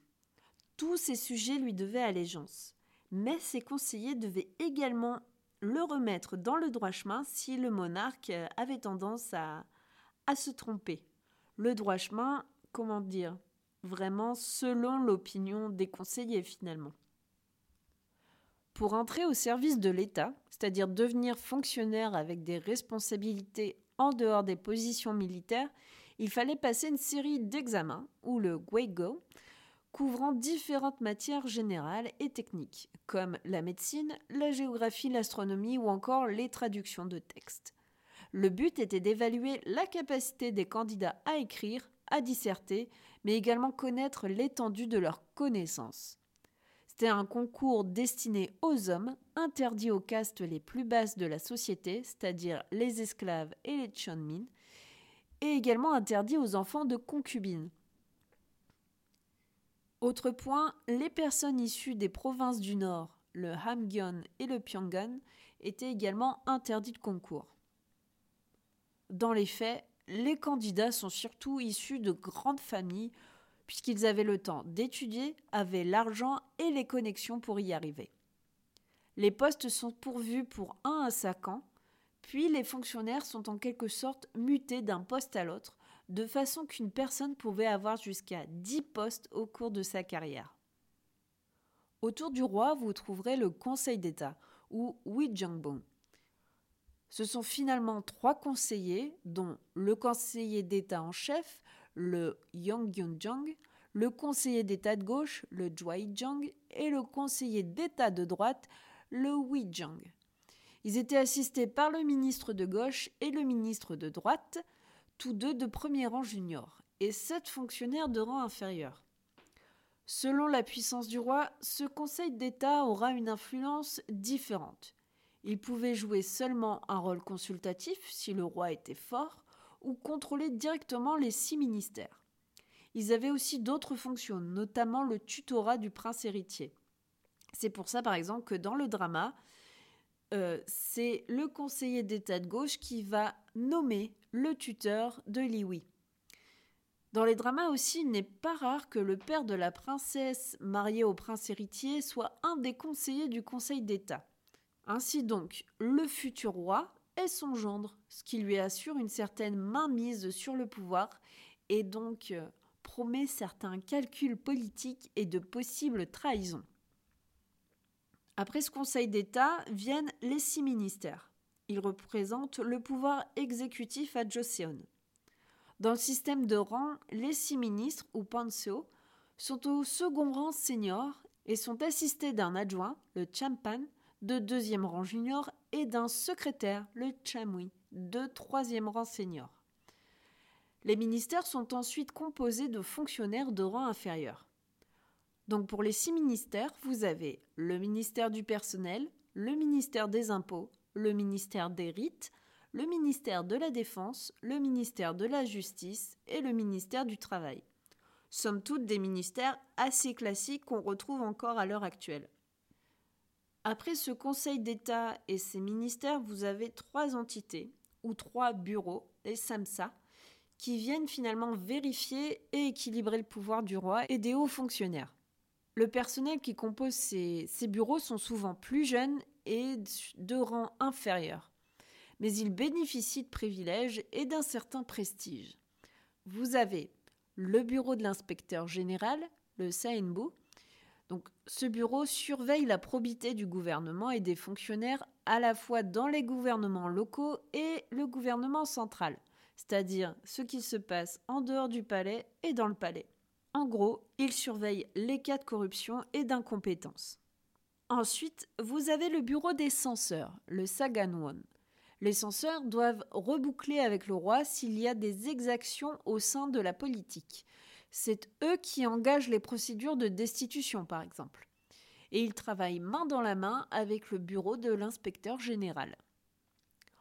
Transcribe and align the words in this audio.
Tous 0.78 0.98
ces 0.98 1.16
sujets 1.16 1.58
lui 1.58 1.74
devaient 1.74 2.04
allégeance, 2.04 2.76
mais 3.12 3.40
ses 3.40 3.62
conseillers 3.62 4.16
devaient 4.16 4.50
également 4.60 5.20
le 5.62 5.82
remettre 5.84 6.38
dans 6.38 6.56
le 6.56 6.70
droit 6.70 6.92
chemin 6.92 7.24
si 7.26 7.58
le 7.58 7.70
monarque 7.70 8.32
avait 8.56 8.80
tendance 8.80 9.34
à, 9.34 9.66
à 10.28 10.36
se 10.36 10.52
tromper. 10.52 11.04
Le 11.58 11.76
droit 11.76 11.98
chemin, 11.98 12.46
comment 12.72 13.02
dire, 13.02 13.38
vraiment 13.84 14.36
selon 14.36 15.00
l'opinion 15.00 15.70
des 15.70 15.90
conseillers 15.90 16.44
finalement. 16.44 16.94
Pour 18.80 18.94
entrer 18.94 19.26
au 19.26 19.34
service 19.34 19.78
de 19.78 19.90
l'État, 19.90 20.34
c'est-à-dire 20.50 20.88
devenir 20.88 21.38
fonctionnaire 21.38 22.16
avec 22.16 22.46
des 22.46 22.60
responsabilités 22.60 23.78
en 23.98 24.12
dehors 24.12 24.46
des 24.46 24.56
positions 24.56 25.12
militaires, 25.12 25.68
il 26.18 26.30
fallait 26.30 26.56
passer 26.56 26.88
une 26.88 26.96
série 26.96 27.42
d'examens, 27.42 28.08
ou 28.24 28.40
le 28.40 28.58
Weigo, 28.72 29.22
couvrant 29.92 30.32
différentes 30.32 31.02
matières 31.02 31.46
générales 31.46 32.10
et 32.22 32.30
techniques, 32.30 32.90
comme 33.06 33.38
la 33.44 33.62
médecine, 33.62 34.18
la 34.30 34.52
géographie, 34.52 35.10
l'astronomie 35.10 35.78
ou 35.78 35.90
encore 35.90 36.28
les 36.28 36.48
traductions 36.48 37.06
de 37.06 37.20
textes. 37.20 37.74
Le 38.32 38.48
but 38.48 38.80
était 38.80 39.02
d'évaluer 39.02 39.60
la 39.66 39.88
capacité 39.88 40.54
des 40.54 40.66
candidats 40.66 41.22
à 41.26 41.36
écrire, 41.36 41.92
à 42.10 42.22
disserter, 42.22 42.90
mais 43.26 43.36
également 43.36 43.72
connaître 43.72 44.30
l'étendue 44.30 44.88
de 44.88 45.00
leurs 45.00 45.22
connaissances. 45.34 46.19
C'était 47.00 47.12
un 47.12 47.26
concours 47.26 47.86
destiné 47.86 48.52
aux 48.62 48.90
hommes, 48.90 49.16
interdit 49.38 49.90
aux 49.90 50.02
castes 50.02 50.42
les 50.42 50.60
plus 50.60 50.84
basses 50.84 51.18
de 51.18 51.26
la 51.26 51.40
société, 51.40 52.04
c'est-à-dire 52.04 52.62
les 52.74 53.02
esclaves 53.02 53.56
et 53.64 53.78
les 53.78 53.92
chonmin, 53.96 54.44
et 55.40 55.46
également 55.46 55.94
interdit 55.94 56.36
aux 56.36 56.56
enfants 56.56 56.84
de 56.84 56.98
concubines. 56.98 57.70
Autre 60.02 60.30
point, 60.30 60.74
les 60.90 61.10
personnes 61.10 61.62
issues 61.62 61.96
des 61.96 62.10
provinces 62.10 62.60
du 62.60 62.76
Nord, 62.76 63.18
le 63.32 63.54
Hamgyeon 63.54 64.22
et 64.40 64.46
le 64.46 64.60
Pyongan, 64.60 65.20
étaient 65.62 65.92
également 65.92 66.44
interdits 66.48 66.92
de 66.92 66.98
concours. 66.98 67.56
Dans 69.10 69.32
les 69.32 69.46
faits, 69.46 69.86
les 70.10 70.38
candidats 70.38 70.92
sont 70.92 71.08
surtout 71.08 71.62
issus 71.62 72.00
de 72.00 72.12
grandes 72.12 72.60
familles, 72.60 73.14
puisqu'ils 73.70 74.08
avaient 74.08 74.24
le 74.24 74.40
temps 74.40 74.64
d'étudier, 74.66 75.36
avaient 75.52 75.84
l'argent 75.84 76.40
et 76.58 76.72
les 76.72 76.88
connexions 76.88 77.40
pour 77.40 77.60
y 77.60 77.72
arriver. 77.72 78.10
Les 79.16 79.30
postes 79.30 79.70
sont 79.70 79.92
pourvus 79.92 80.44
pour 80.44 80.76
un 80.84 81.04
à 81.06 81.12
cinq 81.12 81.50
ans, 81.50 81.62
puis 82.24 82.50
les 82.50 82.64
fonctionnaires 82.64 83.24
sont 83.24 83.48
en 83.48 83.60
quelque 83.60 83.88
sorte 83.88 84.28
mutés 84.36 84.82
d'un 84.82 85.02
poste 85.02 85.36
à 85.36 85.44
l'autre, 85.44 85.78
de 86.10 86.26
façon 86.26 86.66
qu'une 86.66 86.90
personne 86.90 87.36
pouvait 87.36 87.68
avoir 87.68 87.98
jusqu'à 87.98 88.48
10 88.48 88.82
postes 88.82 89.28
au 89.30 89.46
cours 89.46 89.70
de 89.70 89.84
sa 89.84 90.02
carrière. 90.02 90.56
Autour 92.02 92.32
du 92.32 92.42
roi, 92.42 92.74
vous 92.74 92.92
trouverez 92.92 93.36
le 93.36 93.52
Conseil 93.52 94.00
d'État, 94.00 94.36
ou 94.72 94.98
Wijangbong. 95.06 95.84
Ce 97.12 97.24
sont 97.24 97.44
finalement 97.44 98.02
trois 98.02 98.34
conseillers, 98.34 99.16
dont 99.26 99.60
le 99.76 99.96
conseiller 99.96 100.64
d'État 100.64 101.04
en 101.04 101.12
chef, 101.12 101.62
le 102.00 102.40
Yongyunjang, 102.54 103.58
le 103.92 104.10
conseiller 104.10 104.64
d'État 104.64 104.96
de 104.96 105.04
gauche, 105.04 105.46
le 105.50 105.70
Jwaijang, 105.76 106.50
et 106.72 106.90
le 106.90 107.04
conseiller 107.04 107.62
d'État 107.62 108.10
de 108.10 108.24
droite, 108.24 108.70
le 109.10 109.36
Wijang. 109.36 110.00
Ils 110.86 110.98
étaient 110.98 111.18
assistés 111.18 111.68
par 111.68 111.92
le 111.92 112.02
ministre 112.04 112.54
de 112.54 112.66
gauche 112.66 113.10
et 113.20 113.32
le 113.32 113.42
ministre 113.42 113.98
de 113.98 114.08
droite, 114.08 114.60
tous 115.18 115.34
deux 115.34 115.54
de 115.54 115.66
premier 115.66 116.08
rang 116.08 116.24
junior, 116.24 116.82
et 117.02 117.12
sept 117.12 117.50
fonctionnaires 117.50 118.08
de 118.08 118.22
rang 118.22 118.42
inférieur. 118.42 119.04
Selon 120.06 120.48
la 120.48 120.64
puissance 120.64 121.08
du 121.10 121.20
roi, 121.20 121.50
ce 121.60 121.84
Conseil 121.84 122.32
d'État 122.32 122.86
aura 122.86 123.12
une 123.12 123.28
influence 123.28 124.02
différente. 124.08 124.96
Il 125.44 125.60
pouvait 125.60 125.96
jouer 125.96 126.22
seulement 126.22 126.82
un 126.88 127.00
rôle 127.00 127.22
consultatif 127.22 128.00
si 128.10 128.34
le 128.34 128.46
roi 128.46 128.72
était 128.72 128.96
fort, 128.96 129.44
ou 129.82 129.94
contrôler 129.94 130.50
directement 130.50 131.16
les 131.16 131.32
six 131.32 131.58
ministères. 131.58 132.22
Ils 132.96 133.14
avaient 133.14 133.32
aussi 133.32 133.60
d'autres 133.60 133.96
fonctions, 133.96 134.40
notamment 134.40 135.04
le 135.04 135.20
tutorat 135.20 135.78
du 135.78 135.90
prince 135.90 136.26
héritier. 136.26 136.74
C'est 137.54 137.70
pour 137.70 137.90
ça, 137.90 138.02
par 138.02 138.14
exemple, 138.14 138.44
que 138.46 138.56
dans 138.56 138.76
le 138.76 138.88
drama, 138.88 139.36
euh, 140.34 140.60
c'est 140.68 141.26
le 141.28 141.48
conseiller 141.48 142.04
d'État 142.04 142.40
de 142.40 142.48
gauche 142.48 142.80
qui 142.80 143.04
va 143.04 143.36
nommer 143.56 144.14
le 144.32 144.56
tuteur 144.56 145.22
de 145.28 145.42
Liwi. 145.42 145.84
Dans 147.12 147.26
les 147.26 147.34
dramas 147.34 147.70
aussi, 147.70 148.02
il 148.02 148.12
n'est 148.12 148.22
pas 148.22 148.56
rare 148.56 148.88
que 148.90 149.00
le 149.00 149.18
père 149.18 149.44
de 149.44 149.56
la 149.56 149.72
princesse 149.72 150.56
mariée 150.60 151.04
au 151.04 151.16
prince 151.16 151.50
héritier 151.50 152.02
soit 152.02 152.40
un 152.44 152.56
des 152.58 152.76
conseillers 152.76 153.28
du 153.28 153.42
Conseil 153.42 153.82
d'État. 153.82 154.28
Ainsi 154.86 155.24
donc, 155.24 155.66
le 155.80 156.06
futur 156.08 156.52
roi 156.52 156.94
son 157.28 157.56
gendre, 157.56 157.98
ce 158.08 158.24
qui 158.24 158.40
lui 158.40 158.58
assure 158.58 158.98
une 158.98 159.10
certaine 159.10 159.56
mainmise 159.56 160.30
sur 160.30 160.56
le 160.56 160.68
pouvoir 160.68 161.10
et 161.70 161.84
donc 161.84 162.32
euh, 162.32 162.48
promet 162.84 163.28
certains 163.28 163.80
calculs 163.80 164.38
politiques 164.38 165.12
et 165.16 165.26
de 165.26 165.40
possibles 165.40 166.08
trahisons. 166.08 166.64
Après 168.38 168.62
ce 168.62 168.72
Conseil 168.72 169.08
d'État 169.08 169.64
viennent 169.70 170.12
les 170.22 170.40
six 170.40 170.64
ministères. 170.64 171.32
Ils 171.68 171.80
représentent 171.80 172.60
le 172.60 172.80
pouvoir 172.80 173.26
exécutif 173.36 174.16
à 174.16 174.28
Joseon. 174.28 174.80
Dans 175.80 175.92
le 175.92 175.98
système 175.98 176.48
de 176.48 176.56
rang, 176.56 176.96
les 177.12 177.34
six 177.34 177.58
ministres, 177.58 178.08
ou 178.14 178.24
panseo, 178.24 178.88
sont 179.38 179.68
au 179.68 179.84
second 179.84 180.32
rang 180.32 180.52
senior 180.52 181.22
et 181.46 181.56
sont 181.56 181.82
assistés 181.84 182.34
d'un 182.34 182.56
adjoint, 182.56 182.98
le 183.16 183.26
champan, 183.32 183.82
de 184.22 184.40
deuxième 184.40 184.86
rang 184.86 185.04
junior 185.04 185.52
et 185.72 185.86
d'un 185.86 186.08
secrétaire, 186.08 186.86
le 186.94 187.12
chamui, 187.24 187.72
de 187.92 188.26
troisième 188.28 188.88
rang 188.88 189.06
senior. 189.06 189.50
Les 190.84 190.96
ministères 190.96 191.46
sont 191.46 191.74
ensuite 191.74 192.12
composés 192.12 192.70
de 192.70 192.82
fonctionnaires 192.82 193.52
de 193.52 193.64
rang 193.64 193.86
inférieur. 193.86 194.46
Donc 195.48 195.68
pour 195.68 195.84
les 195.84 195.92
six 195.92 196.12
ministères, 196.12 196.72
vous 196.84 197.04
avez 197.04 197.42
le 197.56 197.78
ministère 197.80 198.32
du 198.32 198.44
personnel, 198.44 199.10
le 199.34 199.56
ministère 199.56 200.08
des 200.08 200.32
impôts, 200.32 200.72
le 200.94 201.12
ministère 201.12 201.70
des 201.70 201.92
rites, 201.92 202.32
le 202.72 202.86
ministère 202.86 203.44
de 203.44 203.56
la 203.56 203.72
Défense, 203.72 204.32
le 204.42 204.60
ministère 204.60 205.16
de 205.16 205.26
la 205.26 205.46
Justice 205.46 206.18
et 206.28 206.42
le 206.42 206.52
ministère 206.52 207.06
du 207.06 207.18
Travail. 207.18 207.64
Somme 208.30 208.62
toute 208.62 208.86
des 208.86 209.00
ministères 209.00 209.60
assez 209.76 210.14
classiques 210.14 210.66
qu'on 210.66 210.82
retrouve 210.82 211.22
encore 211.22 211.58
à 211.58 211.66
l'heure 211.66 211.84
actuelle. 211.84 212.30
Après 213.64 213.96
ce 213.96 214.12
Conseil 214.12 214.60
d'État 214.60 215.18
et 215.28 215.38
ses 215.38 215.60
ministères, 215.60 216.22
vous 216.22 216.44
avez 216.44 216.70
trois 216.72 217.16
entités 217.16 217.74
ou 218.04 218.14
trois 218.14 218.54
bureaux, 218.54 219.12
les 219.26 219.36
SAMSA, 219.36 219.94
qui 220.58 220.78
viennent 220.78 221.08
finalement 221.08 221.54
vérifier 221.54 222.42
et 222.52 222.68
équilibrer 222.68 223.18
le 223.18 223.24
pouvoir 223.24 223.64
du 223.64 223.78
roi 223.78 224.04
et 224.10 224.18
des 224.18 224.34
hauts 224.34 224.48
fonctionnaires. 224.48 225.14
Le 225.76 225.88
personnel 225.88 226.40
qui 226.40 226.56
compose 226.56 226.94
ces, 226.94 227.48
bureaux 227.68 228.00
sont 228.00 228.18
souvent 228.18 228.56
plus 228.56 228.86
jeunes 228.86 229.20
et 229.46 229.78
de 230.18 230.36
rang 230.36 230.70
inférieur, 230.80 231.52
mais 232.20 232.34
ils 232.34 232.54
bénéficient 232.54 233.24
de 233.24 233.30
privilèges 233.30 234.04
et 234.12 234.26
d'un 234.26 234.42
certain 234.42 234.84
prestige. 234.84 235.58
Vous 236.26 236.56
avez 236.56 236.92
le 237.36 237.64
bureau 237.64 237.96
de 237.96 238.04
l'inspecteur 238.04 238.68
général, 238.68 239.20
le 239.58 239.72
SANBU. 239.72 240.30
Ce 241.50 241.66
bureau 241.66 242.06
surveille 242.06 242.66
la 242.66 242.78
probité 242.78 243.34
du 243.34 243.48
gouvernement 243.48 244.12
et 244.12 244.20
des 244.20 244.36
fonctionnaires 244.36 245.04
à 245.26 245.40
la 245.40 245.56
fois 245.56 245.82
dans 245.82 246.06
les 246.06 246.22
gouvernements 246.22 246.88
locaux 246.88 247.40
et 247.54 247.86
le 247.90 248.06
gouvernement 248.06 248.66
central, 248.66 249.18
c'est-à-dire 249.56 250.16
ce 250.24 250.44
qui 250.44 250.62
se 250.62 250.78
passe 250.78 251.20
en 251.28 251.42
dehors 251.42 251.68
du 251.68 251.82
palais 251.82 252.28
et 252.44 252.54
dans 252.54 252.68
le 252.68 252.76
palais. 252.76 253.08
En 253.56 253.66
gros, 253.66 254.04
il 254.20 254.32
surveille 254.32 254.86
les 254.94 255.24
cas 255.24 255.40
de 255.40 255.44
corruption 255.44 256.06
et 256.14 256.24
d'incompétence. 256.24 257.18
Ensuite, 257.90 258.48
vous 258.62 258.92
avez 258.92 259.10
le 259.10 259.22
bureau 259.22 259.54
des 259.54 259.72
censeurs, 259.72 260.36
le 260.46 260.68
Saganwon. 260.68 261.42
Les 262.00 262.14
censeurs 262.14 262.62
doivent 262.62 263.04
reboucler 263.10 263.80
avec 263.80 264.06
le 264.06 264.14
roi 264.14 264.46
s'il 264.46 264.78
y 264.78 264.88
a 264.88 264.94
des 264.94 265.30
exactions 265.30 265.98
au 266.06 266.20
sein 266.20 266.48
de 266.48 266.62
la 266.62 266.74
politique. 266.74 267.48
C'est 267.92 268.30
eux 268.44 268.58
qui 268.58 268.86
engagent 268.86 269.30
les 269.30 269.40
procédures 269.40 269.98
de 269.98 270.08
destitution, 270.08 270.86
par 270.86 271.02
exemple. 271.02 271.48
Et 272.12 272.24
ils 272.24 272.34
travaillent 272.34 272.80
main 272.80 273.06
dans 273.06 273.22
la 273.22 273.36
main 273.36 273.68
avec 273.72 274.12
le 274.12 274.18
bureau 274.18 274.58
de 274.58 274.72
l'inspecteur 274.72 275.40
général. 275.40 275.96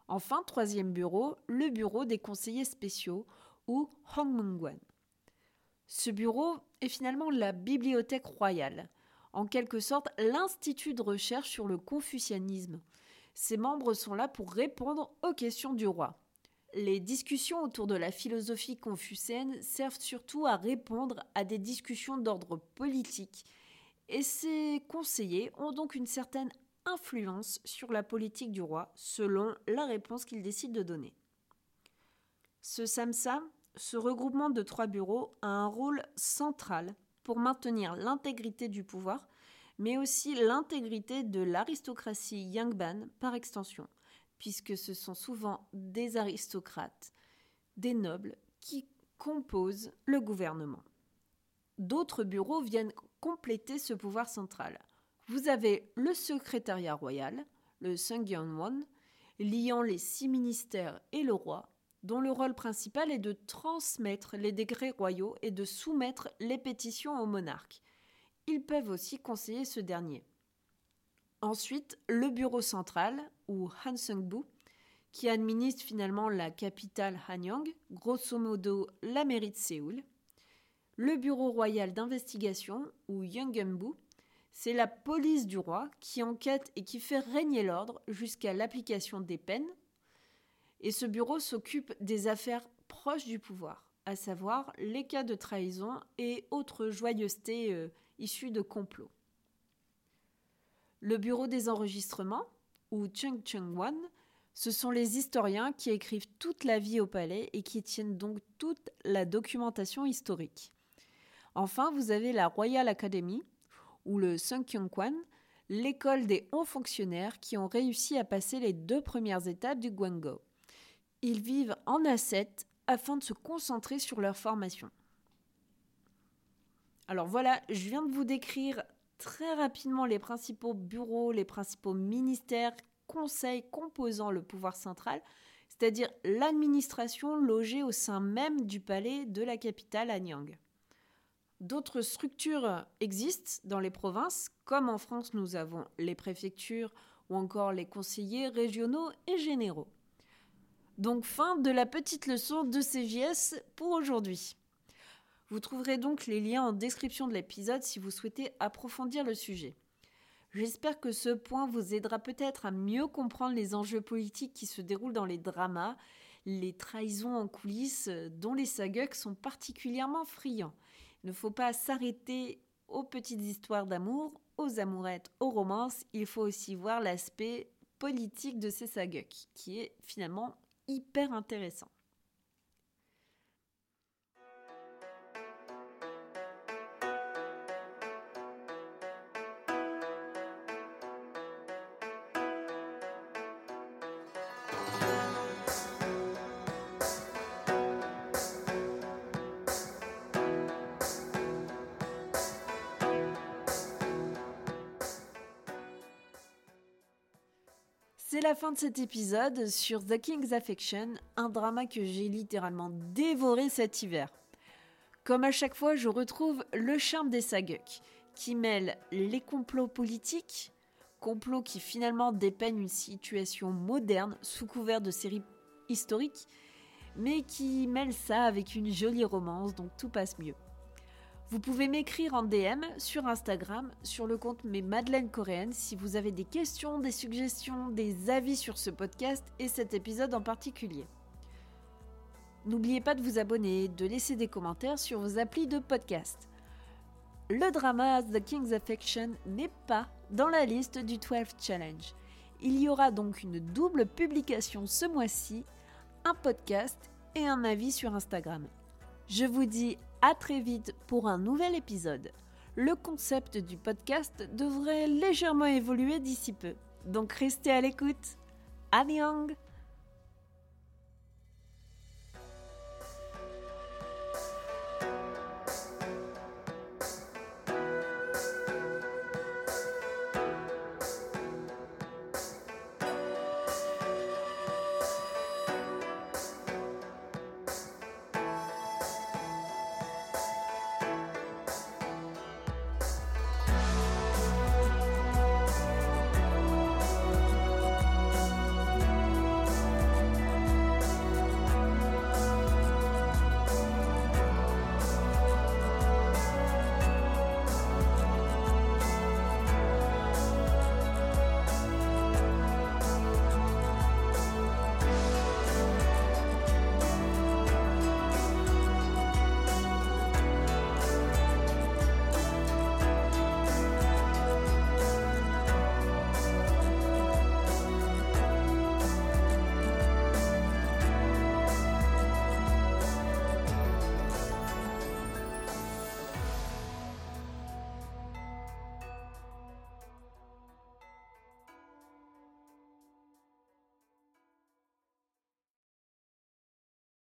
Enfin, 0.08 0.42
troisième 0.46 0.92
bureau, 0.92 1.36
le 1.46 1.68
bureau 1.68 2.04
des 2.04 2.18
conseillers 2.18 2.64
spéciaux, 2.64 3.26
ou 3.66 3.90
Hongmungwan. 4.16 4.78
Ce 5.86 6.10
bureau 6.10 6.58
est 6.80 6.88
finalement 6.88 7.30
la 7.30 7.52
bibliothèque 7.52 8.26
royale, 8.26 8.88
en 9.32 9.46
quelque 9.46 9.80
sorte 9.80 10.08
l'institut 10.18 10.94
de 10.94 11.02
recherche 11.02 11.48
sur 11.48 11.66
le 11.66 11.78
confucianisme. 11.78 12.80
Ses 13.34 13.56
membres 13.56 13.94
sont 13.94 14.14
là 14.14 14.26
pour 14.26 14.52
répondre 14.52 15.14
aux 15.22 15.34
questions 15.34 15.74
du 15.74 15.86
roi. 15.86 16.18
Les 16.74 17.00
discussions 17.00 17.62
autour 17.62 17.86
de 17.86 17.94
la 17.94 18.12
philosophie 18.12 18.76
confucéenne 18.76 19.60
servent 19.62 20.00
surtout 20.00 20.46
à 20.46 20.56
répondre 20.56 21.24
à 21.34 21.44
des 21.44 21.58
discussions 21.58 22.18
d'ordre 22.18 22.60
politique, 22.74 23.44
et 24.08 24.22
ces 24.22 24.84
conseillers 24.88 25.50
ont 25.58 25.72
donc 25.72 25.94
une 25.94 26.06
certaine 26.06 26.50
influence 26.84 27.60
sur 27.64 27.92
la 27.92 28.02
politique 28.02 28.52
du 28.52 28.62
roi 28.62 28.92
selon 28.94 29.54
la 29.66 29.86
réponse 29.86 30.24
qu'il 30.24 30.42
décide 30.42 30.72
de 30.72 30.82
donner. 30.82 31.14
Ce 32.60 32.86
samsa 32.86 33.42
ce 33.78 33.96
regroupement 33.96 34.50
de 34.50 34.62
trois 34.62 34.86
bureaux 34.86 35.36
a 35.40 35.46
un 35.46 35.66
rôle 35.66 36.02
central 36.16 36.94
pour 37.22 37.38
maintenir 37.38 37.94
l'intégrité 37.94 38.68
du 38.68 38.82
pouvoir, 38.82 39.28
mais 39.78 39.96
aussi 39.96 40.34
l'intégrité 40.34 41.22
de 41.22 41.40
l'aristocratie 41.40 42.42
Yangban 42.50 43.06
par 43.20 43.34
extension, 43.34 43.86
puisque 44.38 44.76
ce 44.76 44.94
sont 44.94 45.14
souvent 45.14 45.68
des 45.72 46.16
aristocrates, 46.16 47.12
des 47.76 47.94
nobles 47.94 48.36
qui 48.60 48.86
composent 49.18 49.92
le 50.04 50.20
gouvernement. 50.20 50.82
D'autres 51.78 52.24
bureaux 52.24 52.62
viennent 52.62 52.92
compléter 53.20 53.78
ce 53.78 53.94
pouvoir 53.94 54.28
central. 54.28 54.78
Vous 55.26 55.48
avez 55.48 55.92
le 55.94 56.14
secrétariat 56.14 56.94
royal, 56.94 57.44
le 57.80 57.96
Sungyeonwon, 57.96 58.84
liant 59.38 59.82
les 59.82 59.98
six 59.98 60.28
ministères 60.28 61.00
et 61.12 61.22
le 61.22 61.34
roi, 61.34 61.70
dont 62.02 62.20
le 62.20 62.30
rôle 62.30 62.54
principal 62.54 63.10
est 63.10 63.18
de 63.18 63.32
transmettre 63.32 64.36
les 64.36 64.52
décrets 64.52 64.94
royaux 64.96 65.36
et 65.42 65.50
de 65.50 65.64
soumettre 65.64 66.28
les 66.40 66.58
pétitions 66.58 67.20
au 67.20 67.26
monarque. 67.26 67.80
Ils 68.46 68.62
peuvent 68.62 68.88
aussi 68.88 69.18
conseiller 69.18 69.64
ce 69.64 69.80
dernier. 69.80 70.24
Ensuite, 71.40 71.98
le 72.08 72.30
bureau 72.30 72.62
central, 72.62 73.20
ou 73.48 73.70
Hansungbu, 73.84 74.44
qui 75.10 75.28
administre 75.28 75.82
finalement 75.82 76.28
la 76.28 76.50
capitale 76.50 77.18
Hanyang, 77.28 77.66
grosso 77.90 78.38
modo 78.38 78.88
la 79.02 79.24
mairie 79.24 79.50
de 79.50 79.56
Séoul. 79.56 80.02
Le 80.96 81.16
bureau 81.16 81.50
royal 81.50 81.92
d'investigation, 81.92 82.84
ou 83.08 83.22
Yongembu, 83.22 83.94
c'est 84.52 84.72
la 84.72 84.88
police 84.88 85.46
du 85.46 85.56
roi 85.56 85.90
qui 86.00 86.22
enquête 86.22 86.72
et 86.76 86.82
qui 86.82 87.00
fait 87.00 87.20
régner 87.20 87.62
l'ordre 87.62 88.02
jusqu'à 88.08 88.52
l'application 88.52 89.20
des 89.20 89.38
peines. 89.38 89.68
Et 90.80 90.90
ce 90.90 91.06
bureau 91.06 91.38
s'occupe 91.38 91.94
des 92.00 92.26
affaires 92.26 92.68
proches 92.88 93.24
du 93.24 93.38
pouvoir, 93.38 93.84
à 94.06 94.16
savoir 94.16 94.72
les 94.78 95.06
cas 95.06 95.22
de 95.22 95.34
trahison 95.34 96.00
et 96.18 96.46
autres 96.50 96.90
joyeusetés 96.90 97.72
euh, 97.72 97.88
issues 98.18 98.50
de 98.50 98.60
complots. 98.60 99.10
Le 101.00 101.16
bureau 101.16 101.46
des 101.46 101.68
enregistrements, 101.68 102.46
ou 102.90 103.06
Chung 103.08 103.42
ce 104.54 104.72
sont 104.72 104.90
les 104.90 105.18
historiens 105.18 105.72
qui 105.72 105.90
écrivent 105.90 106.26
toute 106.40 106.64
la 106.64 106.80
vie 106.80 106.98
au 106.98 107.06
palais 107.06 107.48
et 107.52 107.62
qui 107.62 107.80
tiennent 107.80 108.18
donc 108.18 108.40
toute 108.58 108.90
la 109.04 109.24
documentation 109.24 110.04
historique. 110.04 110.72
Enfin, 111.54 111.92
vous 111.92 112.10
avez 112.10 112.32
la 112.32 112.48
Royal 112.48 112.88
Academy, 112.88 113.40
ou 114.04 114.18
le 114.18 114.36
Kwan, 114.88 115.14
l'école 115.68 116.26
des 116.26 116.48
hauts 116.50 116.64
fonctionnaires 116.64 117.38
qui 117.38 117.56
ont 117.56 117.68
réussi 117.68 118.18
à 118.18 118.24
passer 118.24 118.58
les 118.58 118.72
deux 118.72 119.00
premières 119.00 119.46
étapes 119.46 119.78
du 119.78 119.92
Guangzhou. 119.92 120.40
Ils 121.22 121.40
vivent 121.40 121.76
en 121.86 122.02
A7 122.02 122.48
afin 122.88 123.16
de 123.16 123.22
se 123.22 123.34
concentrer 123.34 123.98
sur 123.98 124.20
leur 124.20 124.36
formation. 124.36 124.90
Alors 127.06 127.26
voilà, 127.26 127.60
je 127.68 127.88
viens 127.88 128.02
de 128.02 128.12
vous 128.12 128.24
décrire 128.24 128.82
très 129.18 129.54
rapidement 129.54 130.06
les 130.06 130.18
principaux 130.18 130.74
bureaux, 130.74 131.32
les 131.32 131.44
principaux 131.44 131.94
ministères, 131.94 132.72
conseils 133.06 133.64
composant 133.70 134.30
le 134.30 134.42
pouvoir 134.42 134.76
central, 134.76 135.20
c'est-à-dire 135.68 136.10
l'administration 136.24 137.36
logée 137.36 137.82
au 137.82 137.92
sein 137.92 138.20
même 138.20 138.64
du 138.64 138.80
palais 138.80 139.26
de 139.26 139.42
la 139.42 139.56
capitale 139.56 140.10
Anyang. 140.10 140.56
D'autres 141.60 142.02
structures 142.02 142.86
existent 143.00 143.60
dans 143.64 143.80
les 143.80 143.90
provinces, 143.90 144.48
comme 144.64 144.88
en 144.88 144.98
France 144.98 145.34
nous 145.34 145.56
avons 145.56 145.84
les 145.98 146.14
préfectures 146.14 146.92
ou 147.30 147.36
encore 147.36 147.72
les 147.72 147.86
conseillers 147.86 148.48
régionaux 148.48 149.10
et 149.26 149.38
généraux. 149.38 149.88
Donc 150.98 151.24
fin 151.24 151.56
de 151.56 151.70
la 151.70 151.86
petite 151.86 152.26
leçon 152.26 152.64
de 152.64 152.80
CJS 152.80 153.60
pour 153.76 153.90
aujourd'hui. 153.90 154.56
Vous 155.50 155.60
trouverez 155.60 155.98
donc 155.98 156.26
les 156.26 156.40
liens 156.40 156.62
en 156.62 156.72
description 156.72 157.26
de 157.26 157.34
l'épisode 157.34 157.82
si 157.82 157.98
vous 157.98 158.10
souhaitez 158.10 158.52
approfondir 158.60 159.24
le 159.24 159.34
sujet. 159.34 159.76
J'espère 160.52 161.00
que 161.00 161.12
ce 161.12 161.30
point 161.30 161.66
vous 161.66 161.94
aidera 161.94 162.18
peut-être 162.18 162.66
à 162.66 162.70
mieux 162.70 163.06
comprendre 163.06 163.54
les 163.54 163.74
enjeux 163.74 164.00
politiques 164.00 164.54
qui 164.54 164.66
se 164.66 164.80
déroulent 164.80 165.12
dans 165.12 165.26
les 165.26 165.38
dramas, 165.38 165.96
les 166.46 166.72
trahisons 166.72 167.34
en 167.34 167.48
coulisses 167.48 168.08
dont 168.08 168.54
les 168.54 168.66
saguks 168.66 169.14
sont 169.14 169.34
particulièrement 169.34 170.24
friands 170.24 170.74
il 171.22 171.28
ne 171.28 171.32
faut 171.32 171.50
pas 171.50 171.72
s'arrêter 171.72 172.62
aux 172.86 173.04
petites 173.04 173.40
histoires 173.40 173.86
d'amour, 173.86 174.40
aux 174.56 174.80
amourettes, 174.80 175.30
aux 175.40 175.50
romances. 175.50 176.04
Il 176.12 176.26
faut 176.26 176.42
aussi 176.42 176.74
voir 176.74 177.00
l'aspect 177.00 177.70
politique 177.98 178.58
de 178.58 178.70
ces 178.70 178.86
saguks, 178.86 179.48
qui 179.54 179.80
est 179.80 179.94
finalement 180.00 180.54
hyper 180.86 181.32
intéressant. 181.32 181.88
C'est 208.30 208.42
la 208.42 208.54
fin 208.54 208.72
de 208.72 208.76
cet 208.76 208.98
épisode 208.98 209.68
sur 209.68 210.04
The 210.04 210.20
King's 210.20 210.52
Affection, 210.52 211.14
un 211.38 211.48
drama 211.48 211.86
que 211.86 212.04
j'ai 212.04 212.28
littéralement 212.28 212.90
dévoré 212.90 213.70
cet 213.70 214.02
hiver. 214.02 214.28
Comme 215.24 215.44
à 215.44 215.50
chaque 215.50 215.74
fois, 215.74 215.94
je 215.94 216.10
retrouve 216.10 216.62
le 216.74 216.98
charme 216.98 217.30
des 217.30 217.40
saguks, 217.40 218.02
qui 218.34 218.54
mêlent 218.54 218.98
les 219.12 219.40
complots 219.40 219.88
politiques, 219.88 220.74
complots 221.20 221.62
qui 221.62 221.80
finalement 221.80 222.30
dépeignent 222.30 222.82
une 222.82 222.88
situation 222.88 223.70
moderne 223.70 224.36
sous 224.42 224.66
couvert 224.66 225.00
de 225.00 225.10
séries 225.10 225.42
historiques, 225.88 226.48
mais 227.16 227.40
qui 227.40 227.86
mêlent 227.86 228.12
ça 228.12 228.42
avec 228.42 228.74
une 228.74 228.92
jolie 228.92 229.24
romance, 229.24 229.74
donc 229.74 229.88
tout 229.96 230.10
passe 230.10 230.38
mieux. 230.38 230.54
Vous 231.50 231.60
pouvez 231.60 231.88
m'écrire 231.88 232.34
en 232.34 232.42
DM 232.42 232.84
sur 232.98 233.26
Instagram 233.26 233.90
sur 234.02 234.26
le 234.26 234.36
compte 234.36 234.64
Mes 234.64 234.82
Madeleines 234.82 235.30
Coréennes 235.30 235.72
si 235.72 235.96
vous 235.96 236.16
avez 236.16 236.30
des 236.30 236.44
questions, 236.44 236.98
des 236.98 237.10
suggestions, 237.10 237.88
des 237.88 238.28
avis 238.28 238.54
sur 238.54 238.76
ce 238.76 238.90
podcast 238.90 239.42
et 239.58 239.68
cet 239.68 239.94
épisode 239.94 240.34
en 240.34 240.42
particulier. 240.42 241.06
N'oubliez 242.66 243.00
pas 243.00 243.14
de 243.14 243.22
vous 243.22 243.38
abonner, 243.38 243.88
de 243.88 244.04
laisser 244.04 244.36
des 244.36 244.46
commentaires 244.46 244.98
sur 244.98 245.20
vos 245.20 245.38
applis 245.38 245.66
de 245.66 245.78
podcast. 245.78 246.50
Le 247.48 247.70
drama 247.72 248.22
The 248.22 248.44
King's 248.44 248.72
Affection 248.72 249.30
n'est 249.46 249.70
pas 249.86 250.06
dans 250.30 250.48
la 250.48 250.66
liste 250.66 250.98
du 250.98 251.16
12 251.16 251.46
Challenge. 251.58 252.12
Il 252.60 252.78
y 252.78 252.90
aura 252.90 253.10
donc 253.10 253.42
une 253.42 253.58
double 253.58 254.04
publication 254.04 254.84
ce 254.84 255.06
mois-ci, 255.06 255.64
un 256.26 256.34
podcast 256.34 257.10
et 257.34 257.46
un 257.46 257.64
avis 257.64 257.92
sur 257.92 258.14
Instagram. 258.14 258.66
Je 259.28 259.46
vous 259.46 259.64
dis 259.64 259.96
à 260.22 260.34
très 260.34 260.60
vite 260.60 260.94
pour 261.06 261.28
un 261.28 261.38
nouvel 261.38 261.74
épisode. 261.74 262.32
Le 262.76 262.94
concept 262.94 263.56
du 263.58 263.76
podcast 263.76 264.48
devrait 264.52 265.06
légèrement 265.06 265.66
évoluer 265.66 266.18
d'ici 266.18 266.52
peu, 266.52 266.74
donc 267.06 267.32
restez 267.32 267.70
à 267.70 267.80
l'écoute. 267.80 268.36
Annyeong 268.92 269.54